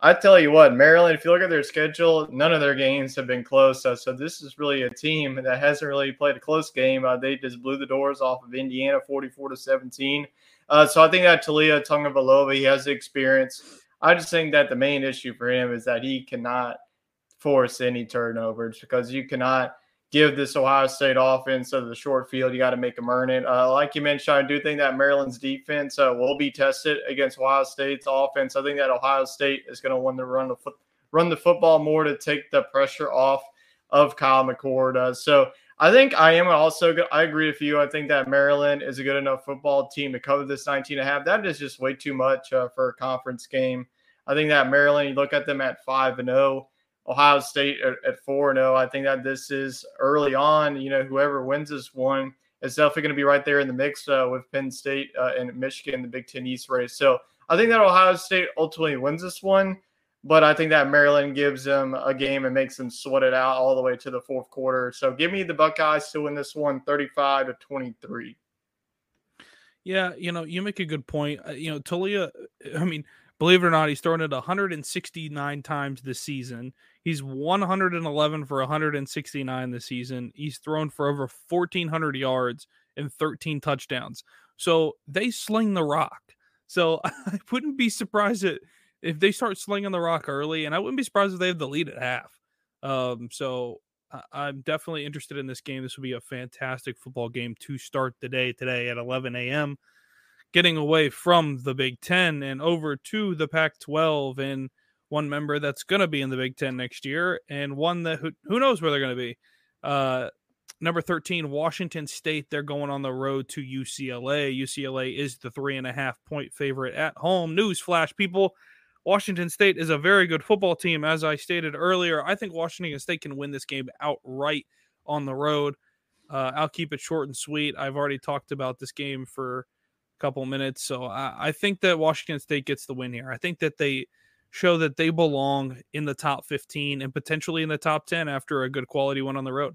I 0.00 0.14
tell 0.14 0.38
you 0.38 0.52
what, 0.52 0.74
Maryland, 0.74 1.16
if 1.16 1.24
you 1.24 1.32
look 1.32 1.42
at 1.42 1.50
their 1.50 1.64
schedule, 1.64 2.28
none 2.30 2.52
of 2.52 2.60
their 2.60 2.74
games 2.74 3.16
have 3.16 3.26
been 3.26 3.42
close. 3.42 3.84
Uh, 3.84 3.96
so 3.96 4.12
this 4.12 4.42
is 4.42 4.58
really 4.58 4.82
a 4.82 4.90
team 4.90 5.34
that 5.42 5.58
hasn't 5.58 5.88
really 5.88 6.12
played 6.12 6.36
a 6.36 6.40
close 6.40 6.70
game. 6.70 7.04
Uh, 7.04 7.16
they 7.16 7.36
just 7.36 7.60
blew 7.62 7.76
the 7.76 7.86
doors 7.86 8.20
off 8.20 8.44
of 8.44 8.54
Indiana 8.54 9.00
44 9.04 9.48
to 9.48 9.56
17. 9.56 10.26
Uh, 10.68 10.86
so 10.86 11.02
I 11.02 11.10
think 11.10 11.24
that 11.24 11.44
Taulia 11.44 11.84
Tagovailoa, 11.84 12.54
he 12.54 12.62
has 12.62 12.84
the 12.84 12.92
experience. 12.92 13.80
I 14.00 14.14
just 14.14 14.30
think 14.30 14.52
that 14.52 14.68
the 14.68 14.76
main 14.76 15.02
issue 15.02 15.34
for 15.34 15.50
him 15.50 15.72
is 15.72 15.84
that 15.84 16.04
he 16.04 16.22
cannot– 16.22 16.76
force 17.38 17.80
any 17.80 18.04
turnovers 18.04 18.80
because 18.80 19.12
you 19.12 19.26
cannot 19.26 19.76
give 20.10 20.36
this 20.36 20.56
Ohio 20.56 20.86
State 20.86 21.16
offense 21.18 21.72
of 21.72 21.88
the 21.88 21.94
short 21.94 22.30
field. 22.30 22.52
You 22.52 22.58
got 22.58 22.70
to 22.70 22.76
make 22.76 22.96
them 22.96 23.10
earn 23.10 23.30
it. 23.30 23.44
Uh, 23.46 23.70
like 23.72 23.94
you 23.94 24.00
mentioned, 24.00 24.36
I 24.36 24.42
do 24.42 24.60
think 24.60 24.78
that 24.78 24.96
Maryland's 24.96 25.38
defense 25.38 25.98
uh, 25.98 26.14
will 26.16 26.36
be 26.36 26.50
tested 26.50 26.98
against 27.06 27.38
Ohio 27.38 27.64
State's 27.64 28.06
offense. 28.08 28.56
I 28.56 28.62
think 28.62 28.78
that 28.78 28.90
Ohio 28.90 29.24
State 29.24 29.64
is 29.68 29.80
going 29.80 29.94
to 29.94 29.98
want 29.98 30.16
to 30.18 30.24
run 30.24 30.48
the 30.48 30.56
foot, 30.56 30.74
run 31.12 31.28
the 31.28 31.36
football 31.36 31.78
more 31.78 32.04
to 32.04 32.16
take 32.16 32.50
the 32.50 32.62
pressure 32.64 33.12
off 33.12 33.42
of 33.90 34.16
Kyle 34.16 34.44
McCord. 34.44 34.96
Uh, 34.96 35.12
so 35.12 35.50
I 35.78 35.92
think 35.92 36.18
I 36.18 36.32
am 36.32 36.48
also 36.48 36.92
good. 36.92 37.06
I 37.12 37.22
agree 37.22 37.46
with 37.46 37.60
you. 37.60 37.80
I 37.80 37.86
think 37.86 38.08
that 38.08 38.28
Maryland 38.28 38.82
is 38.82 38.98
a 38.98 39.04
good 39.04 39.16
enough 39.16 39.44
football 39.44 39.88
team 39.88 40.12
to 40.12 40.20
cover 40.20 40.44
this 40.44 40.66
19 40.66 40.98
and 40.98 41.06
a 41.06 41.10
half. 41.10 41.24
That 41.24 41.46
is 41.46 41.58
just 41.58 41.80
way 41.80 41.94
too 41.94 42.14
much 42.14 42.52
uh, 42.52 42.68
for 42.68 42.88
a 42.88 42.94
conference 42.94 43.46
game. 43.46 43.86
I 44.26 44.34
think 44.34 44.48
that 44.50 44.70
Maryland, 44.70 45.08
you 45.08 45.14
look 45.14 45.32
at 45.32 45.46
them 45.46 45.60
at 45.60 45.84
5 45.84 46.18
and 46.18 46.28
0 46.28 46.68
Ohio 47.08 47.40
State 47.40 47.78
at, 47.80 48.20
4 48.20 48.54
0. 48.54 48.74
I 48.74 48.86
think 48.86 49.04
that 49.06 49.24
this 49.24 49.50
is 49.50 49.84
early 49.98 50.34
on. 50.34 50.80
You 50.80 50.90
know, 50.90 51.02
whoever 51.02 51.44
wins 51.44 51.70
this 51.70 51.94
one 51.94 52.34
is 52.62 52.74
definitely 52.74 53.02
going 53.02 53.14
to 53.14 53.16
be 53.16 53.24
right 53.24 53.44
there 53.44 53.60
in 53.60 53.66
the 53.66 53.72
mix 53.72 54.08
uh, 54.08 54.28
with 54.30 54.50
Penn 54.52 54.70
State 54.70 55.10
uh, 55.18 55.32
and 55.38 55.54
Michigan, 55.56 56.02
the 56.02 56.08
Big 56.08 56.26
Ten 56.26 56.46
East 56.46 56.68
race. 56.68 56.96
So 56.96 57.18
I 57.48 57.56
think 57.56 57.70
that 57.70 57.80
Ohio 57.80 58.14
State 58.16 58.48
ultimately 58.56 58.96
wins 58.96 59.22
this 59.22 59.42
one, 59.42 59.78
but 60.24 60.44
I 60.44 60.52
think 60.52 60.70
that 60.70 60.90
Maryland 60.90 61.34
gives 61.34 61.64
them 61.64 61.94
a 61.94 62.12
game 62.12 62.44
and 62.44 62.54
makes 62.54 62.76
them 62.76 62.90
sweat 62.90 63.22
it 63.22 63.32
out 63.32 63.56
all 63.56 63.74
the 63.74 63.82
way 63.82 63.96
to 63.96 64.10
the 64.10 64.20
fourth 64.20 64.50
quarter. 64.50 64.92
So 64.94 65.12
give 65.12 65.32
me 65.32 65.44
the 65.44 65.54
Buckeyes 65.54 66.10
to 66.10 66.22
win 66.22 66.34
this 66.34 66.54
one 66.54 66.80
35 66.82 67.46
to 67.46 67.54
23. 67.60 68.36
Yeah, 69.84 70.12
you 70.18 70.32
know, 70.32 70.44
you 70.44 70.60
make 70.60 70.80
a 70.80 70.84
good 70.84 71.06
point. 71.06 71.40
Uh, 71.48 71.52
you 71.52 71.70
know, 71.70 71.78
Taulia, 71.78 72.30
I 72.76 72.84
mean, 72.84 73.04
believe 73.38 73.62
it 73.62 73.66
or 73.66 73.70
not, 73.70 73.88
he's 73.88 74.00
thrown 74.00 74.20
it 74.20 74.30
169 74.30 75.62
times 75.62 76.02
this 76.02 76.20
season. 76.20 76.74
He's 77.04 77.22
111 77.22 78.44
for 78.44 78.58
169 78.60 79.70
this 79.70 79.86
season. 79.86 80.32
He's 80.34 80.58
thrown 80.58 80.90
for 80.90 81.08
over 81.08 81.28
1,400 81.48 82.16
yards 82.16 82.66
and 82.96 83.12
13 83.12 83.60
touchdowns. 83.60 84.24
So 84.56 84.96
they 85.06 85.30
sling 85.30 85.74
the 85.74 85.84
rock. 85.84 86.20
So 86.66 87.00
I 87.04 87.38
wouldn't 87.50 87.78
be 87.78 87.88
surprised 87.88 88.44
if 89.02 89.20
they 89.20 89.32
start 89.32 89.58
slinging 89.58 89.92
the 89.92 90.00
rock 90.00 90.28
early, 90.28 90.64
and 90.64 90.74
I 90.74 90.78
wouldn't 90.78 90.96
be 90.98 91.04
surprised 91.04 91.34
if 91.34 91.40
they 91.40 91.48
have 91.48 91.58
the 91.58 91.68
lead 91.68 91.88
at 91.88 92.02
half. 92.02 92.40
Um, 92.82 93.28
so 93.30 93.80
I'm 94.32 94.60
definitely 94.62 95.04
interested 95.04 95.38
in 95.38 95.46
this 95.46 95.60
game. 95.60 95.82
This 95.82 95.96
will 95.96 96.02
be 96.02 96.12
a 96.12 96.20
fantastic 96.20 96.98
football 96.98 97.28
game 97.28 97.54
to 97.60 97.78
start 97.78 98.14
the 98.20 98.28
day 98.28 98.52
today 98.52 98.88
at 98.88 98.98
11 98.98 99.36
a.m. 99.36 99.76
Getting 100.52 100.76
away 100.76 101.10
from 101.10 101.62
the 101.62 101.74
Big 101.74 102.00
Ten 102.00 102.42
and 102.42 102.62
over 102.62 102.96
to 102.96 103.34
the 103.34 103.48
Pac 103.48 103.78
12 103.80 104.38
and 104.38 104.70
one 105.08 105.28
member 105.28 105.58
that's 105.58 105.82
going 105.82 106.00
to 106.00 106.08
be 106.08 106.20
in 106.20 106.30
the 106.30 106.36
Big 106.36 106.56
Ten 106.56 106.76
next 106.76 107.04
year, 107.04 107.40
and 107.48 107.76
one 107.76 108.02
that 108.04 108.18
who, 108.18 108.32
who 108.44 108.60
knows 108.60 108.82
where 108.82 108.90
they're 108.90 109.00
going 109.00 109.16
to 109.16 109.22
be. 109.22 109.38
Uh, 109.82 110.28
number 110.80 111.00
13, 111.00 111.50
Washington 111.50 112.06
State. 112.06 112.50
They're 112.50 112.62
going 112.62 112.90
on 112.90 113.02
the 113.02 113.12
road 113.12 113.48
to 113.50 113.60
UCLA. 113.60 114.56
UCLA 114.58 115.16
is 115.16 115.38
the 115.38 115.50
three 115.50 115.76
and 115.76 115.86
a 115.86 115.92
half 115.92 116.18
point 116.24 116.52
favorite 116.52 116.94
at 116.94 117.16
home. 117.16 117.56
Newsflash, 117.56 118.16
people. 118.16 118.54
Washington 119.04 119.48
State 119.48 119.78
is 119.78 119.90
a 119.90 119.98
very 119.98 120.26
good 120.26 120.44
football 120.44 120.76
team, 120.76 121.04
as 121.04 121.24
I 121.24 121.36
stated 121.36 121.74
earlier. 121.74 122.24
I 122.24 122.34
think 122.34 122.52
Washington 122.52 122.98
State 122.98 123.22
can 123.22 123.36
win 123.36 123.50
this 123.50 123.64
game 123.64 123.88
outright 124.00 124.66
on 125.06 125.24
the 125.24 125.34
road. 125.34 125.76
Uh, 126.28 126.52
I'll 126.54 126.68
keep 126.68 126.92
it 126.92 127.00
short 127.00 127.28
and 127.28 127.36
sweet. 127.36 127.74
I've 127.78 127.96
already 127.96 128.18
talked 128.18 128.52
about 128.52 128.78
this 128.78 128.92
game 128.92 129.24
for 129.24 129.60
a 129.60 130.20
couple 130.20 130.44
minutes, 130.44 130.84
so 130.84 131.04
I, 131.04 131.34
I 131.38 131.52
think 131.52 131.80
that 131.80 131.98
Washington 131.98 132.38
State 132.38 132.66
gets 132.66 132.84
the 132.84 132.92
win 132.92 133.14
here. 133.14 133.30
I 133.32 133.38
think 133.38 133.60
that 133.60 133.78
they 133.78 134.08
show 134.50 134.78
that 134.78 134.96
they 134.96 135.10
belong 135.10 135.78
in 135.92 136.04
the 136.04 136.14
top 136.14 136.46
15 136.46 137.02
and 137.02 137.12
potentially 137.12 137.62
in 137.62 137.68
the 137.68 137.78
top 137.78 138.06
10 138.06 138.28
after 138.28 138.62
a 138.62 138.70
good 138.70 138.88
quality 138.88 139.22
one 139.22 139.36
on 139.36 139.44
the 139.44 139.52
road. 139.52 139.74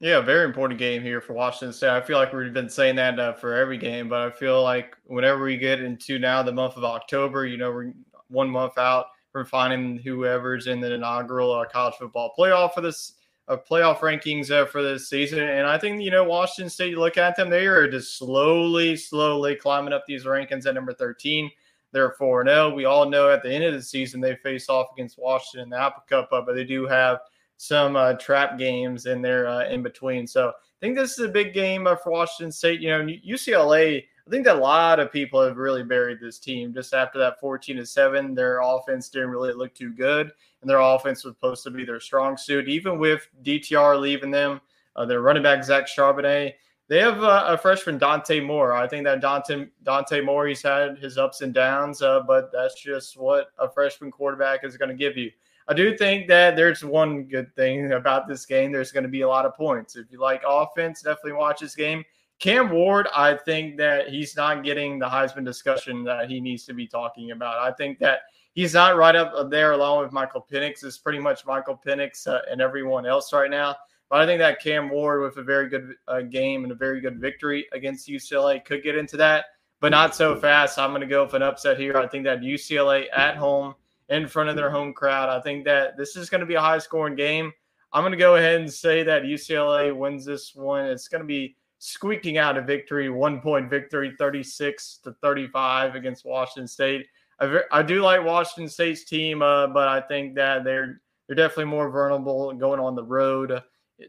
Yeah, 0.00 0.20
very 0.20 0.44
important 0.44 0.78
game 0.78 1.02
here 1.02 1.20
for 1.20 1.32
Washington 1.32 1.72
State. 1.72 1.90
I 1.90 2.00
feel 2.00 2.18
like 2.18 2.32
we've 2.32 2.52
been 2.52 2.68
saying 2.68 2.94
that 2.96 3.18
uh, 3.18 3.32
for 3.32 3.56
every 3.56 3.78
game, 3.78 4.08
but 4.08 4.20
I 4.20 4.30
feel 4.30 4.62
like 4.62 4.96
whenever 5.04 5.42
we 5.42 5.56
get 5.56 5.80
into 5.80 6.20
now 6.20 6.40
the 6.42 6.52
month 6.52 6.76
of 6.76 6.84
October, 6.84 7.46
you 7.46 7.56
know, 7.56 7.72
we're 7.72 7.92
one 8.28 8.48
month 8.48 8.78
out 8.78 9.06
from 9.32 9.44
finding 9.44 9.98
whoever's 9.98 10.68
in 10.68 10.80
the 10.80 10.94
inaugural 10.94 11.52
uh, 11.52 11.64
college 11.64 11.94
football 11.98 12.32
playoff 12.38 12.74
for 12.74 12.80
this 12.80 13.14
uh, 13.48 13.56
playoff 13.56 13.98
rankings 13.98 14.52
uh, 14.52 14.66
for 14.66 14.82
this 14.82 15.08
season. 15.08 15.40
And 15.40 15.66
I 15.66 15.78
think, 15.78 16.00
you 16.00 16.12
know, 16.12 16.22
Washington 16.22 16.70
State, 16.70 16.90
you 16.90 17.00
look 17.00 17.16
at 17.16 17.34
them, 17.34 17.50
they 17.50 17.66
are 17.66 17.90
just 17.90 18.18
slowly, 18.18 18.94
slowly 18.94 19.56
climbing 19.56 19.92
up 19.92 20.04
these 20.06 20.24
rankings 20.24 20.66
at 20.66 20.74
number 20.74 20.92
13. 20.92 21.50
They're 21.92 22.12
4 22.12 22.44
0. 22.44 22.74
We 22.74 22.84
all 22.84 23.08
know 23.08 23.30
at 23.30 23.42
the 23.42 23.52
end 23.52 23.64
of 23.64 23.74
the 23.74 23.82
season, 23.82 24.20
they 24.20 24.36
face 24.36 24.68
off 24.68 24.88
against 24.92 25.18
Washington 25.18 25.64
in 25.64 25.70
the 25.70 25.80
Apple 25.80 26.04
Cup, 26.08 26.28
but 26.30 26.54
they 26.54 26.64
do 26.64 26.86
have 26.86 27.20
some 27.56 27.96
uh, 27.96 28.14
trap 28.14 28.58
games 28.58 29.06
in 29.06 29.20
there 29.20 29.48
uh, 29.48 29.68
in 29.68 29.82
between. 29.82 30.26
So 30.26 30.48
I 30.48 30.52
think 30.80 30.96
this 30.96 31.18
is 31.18 31.24
a 31.24 31.28
big 31.28 31.52
game 31.52 31.86
uh, 31.86 31.96
for 31.96 32.12
Washington 32.12 32.52
State. 32.52 32.80
You 32.80 32.90
know, 32.90 33.04
UCLA. 33.04 34.04
I 34.26 34.30
think 34.30 34.44
that 34.44 34.56
a 34.56 34.60
lot 34.60 35.00
of 35.00 35.10
people 35.10 35.40
have 35.42 35.56
really 35.56 35.82
buried 35.82 36.20
this 36.20 36.38
team 36.38 36.74
just 36.74 36.92
after 36.92 37.18
that 37.18 37.40
14 37.40 37.78
to 37.78 37.86
7. 37.86 38.34
Their 38.34 38.60
offense 38.60 39.08
didn't 39.08 39.30
really 39.30 39.54
look 39.54 39.74
too 39.74 39.90
good, 39.90 40.30
and 40.60 40.68
their 40.68 40.80
offense 40.80 41.24
was 41.24 41.34
supposed 41.34 41.64
to 41.64 41.70
be 41.70 41.86
their 41.86 41.98
strong 41.98 42.36
suit. 42.36 42.68
Even 42.68 42.98
with 42.98 43.26
DTR 43.42 43.98
leaving 43.98 44.30
them, 44.30 44.60
uh, 44.96 45.06
their 45.06 45.22
running 45.22 45.42
back, 45.42 45.64
Zach 45.64 45.86
Charbonnet, 45.86 46.52
they 46.88 46.98
have 46.98 47.22
uh, 47.22 47.44
a 47.46 47.58
freshman, 47.58 47.98
Dante 47.98 48.40
Moore. 48.40 48.72
I 48.72 48.88
think 48.88 49.04
that 49.04 49.20
Dante, 49.20 49.66
Dante 49.82 50.22
Moore, 50.22 50.46
he's 50.46 50.62
had 50.62 50.98
his 50.98 51.18
ups 51.18 51.42
and 51.42 51.52
downs, 51.52 52.00
uh, 52.00 52.20
but 52.26 52.50
that's 52.50 52.80
just 52.80 53.16
what 53.18 53.48
a 53.58 53.68
freshman 53.68 54.10
quarterback 54.10 54.64
is 54.64 54.76
going 54.76 54.88
to 54.88 54.94
give 54.94 55.16
you. 55.16 55.30
I 55.68 55.74
do 55.74 55.94
think 55.94 56.28
that 56.28 56.56
there's 56.56 56.82
one 56.82 57.24
good 57.24 57.54
thing 57.54 57.92
about 57.92 58.26
this 58.26 58.46
game. 58.46 58.72
There's 58.72 58.90
going 58.90 59.02
to 59.02 59.10
be 59.10 59.20
a 59.20 59.28
lot 59.28 59.44
of 59.44 59.54
points. 59.54 59.96
If 59.96 60.06
you 60.10 60.18
like 60.18 60.42
offense, 60.46 61.02
definitely 61.02 61.32
watch 61.32 61.60
this 61.60 61.76
game. 61.76 62.04
Cam 62.38 62.70
Ward, 62.70 63.06
I 63.14 63.34
think 63.34 63.76
that 63.76 64.08
he's 64.08 64.34
not 64.34 64.64
getting 64.64 64.98
the 64.98 65.06
Heisman 65.06 65.44
discussion 65.44 66.04
that 66.04 66.30
he 66.30 66.40
needs 66.40 66.64
to 66.66 66.72
be 66.72 66.86
talking 66.86 67.32
about. 67.32 67.58
I 67.58 67.72
think 67.72 67.98
that 67.98 68.20
he's 68.54 68.72
not 68.72 68.96
right 68.96 69.14
up 69.14 69.50
there 69.50 69.72
along 69.72 70.04
with 70.04 70.12
Michael 70.12 70.46
Penix. 70.50 70.84
It's 70.84 70.96
pretty 70.96 71.18
much 71.18 71.44
Michael 71.44 71.78
Penix 71.84 72.26
uh, 72.26 72.40
and 72.50 72.62
everyone 72.62 73.04
else 73.04 73.32
right 73.34 73.50
now. 73.50 73.76
But 74.10 74.20
I 74.20 74.26
think 74.26 74.38
that 74.38 74.62
Cam 74.62 74.88
Ward, 74.88 75.22
with 75.22 75.36
a 75.36 75.42
very 75.42 75.68
good 75.68 75.94
uh, 76.06 76.22
game 76.22 76.64
and 76.64 76.72
a 76.72 76.76
very 76.76 77.00
good 77.00 77.20
victory 77.20 77.66
against 77.72 78.08
UCLA, 78.08 78.64
could 78.64 78.82
get 78.82 78.96
into 78.96 79.16
that, 79.18 79.46
but 79.80 79.90
not 79.90 80.14
so 80.14 80.34
fast. 80.36 80.78
I'm 80.78 80.90
going 80.90 81.02
to 81.02 81.06
go 81.06 81.24
with 81.24 81.34
an 81.34 81.42
upset 81.42 81.78
here. 81.78 81.96
I 81.96 82.06
think 82.06 82.24
that 82.24 82.40
UCLA 82.40 83.06
at 83.14 83.36
home– 83.36 83.74
in 84.08 84.26
front 84.26 84.48
of 84.48 84.56
their 84.56 84.70
home 84.70 84.92
crowd. 84.92 85.28
I 85.28 85.40
think 85.40 85.64
that 85.66 85.96
this 85.96 86.16
is 86.16 86.30
going 86.30 86.40
to 86.40 86.46
be 86.46 86.54
a 86.54 86.60
high 86.60 86.78
scoring 86.78 87.14
game. 87.14 87.52
I'm 87.92 88.02
going 88.02 88.12
to 88.12 88.18
go 88.18 88.36
ahead 88.36 88.60
and 88.60 88.72
say 88.72 89.02
that 89.02 89.22
UCLA 89.22 89.94
wins 89.96 90.24
this 90.24 90.54
one. 90.54 90.86
It's 90.86 91.08
going 91.08 91.22
to 91.22 91.26
be 91.26 91.56
squeaking 91.78 92.38
out 92.38 92.58
a 92.58 92.62
victory, 92.62 93.08
one 93.08 93.40
point 93.40 93.70
victory, 93.70 94.14
36 94.18 95.00
to 95.04 95.12
35 95.22 95.94
against 95.94 96.24
Washington 96.24 96.68
State. 96.68 97.06
I, 97.40 97.82
do 97.82 98.02
like 98.02 98.24
Washington 98.24 98.68
State's 98.68 99.04
team, 99.04 99.42
uh, 99.42 99.68
but 99.68 99.86
I 99.86 100.00
think 100.00 100.34
that 100.34 100.64
they're 100.64 101.00
they're 101.26 101.36
definitely 101.36 101.66
more 101.66 101.88
vulnerable 101.88 102.52
going 102.54 102.80
on 102.80 102.96
the 102.96 103.04
road 103.04 103.62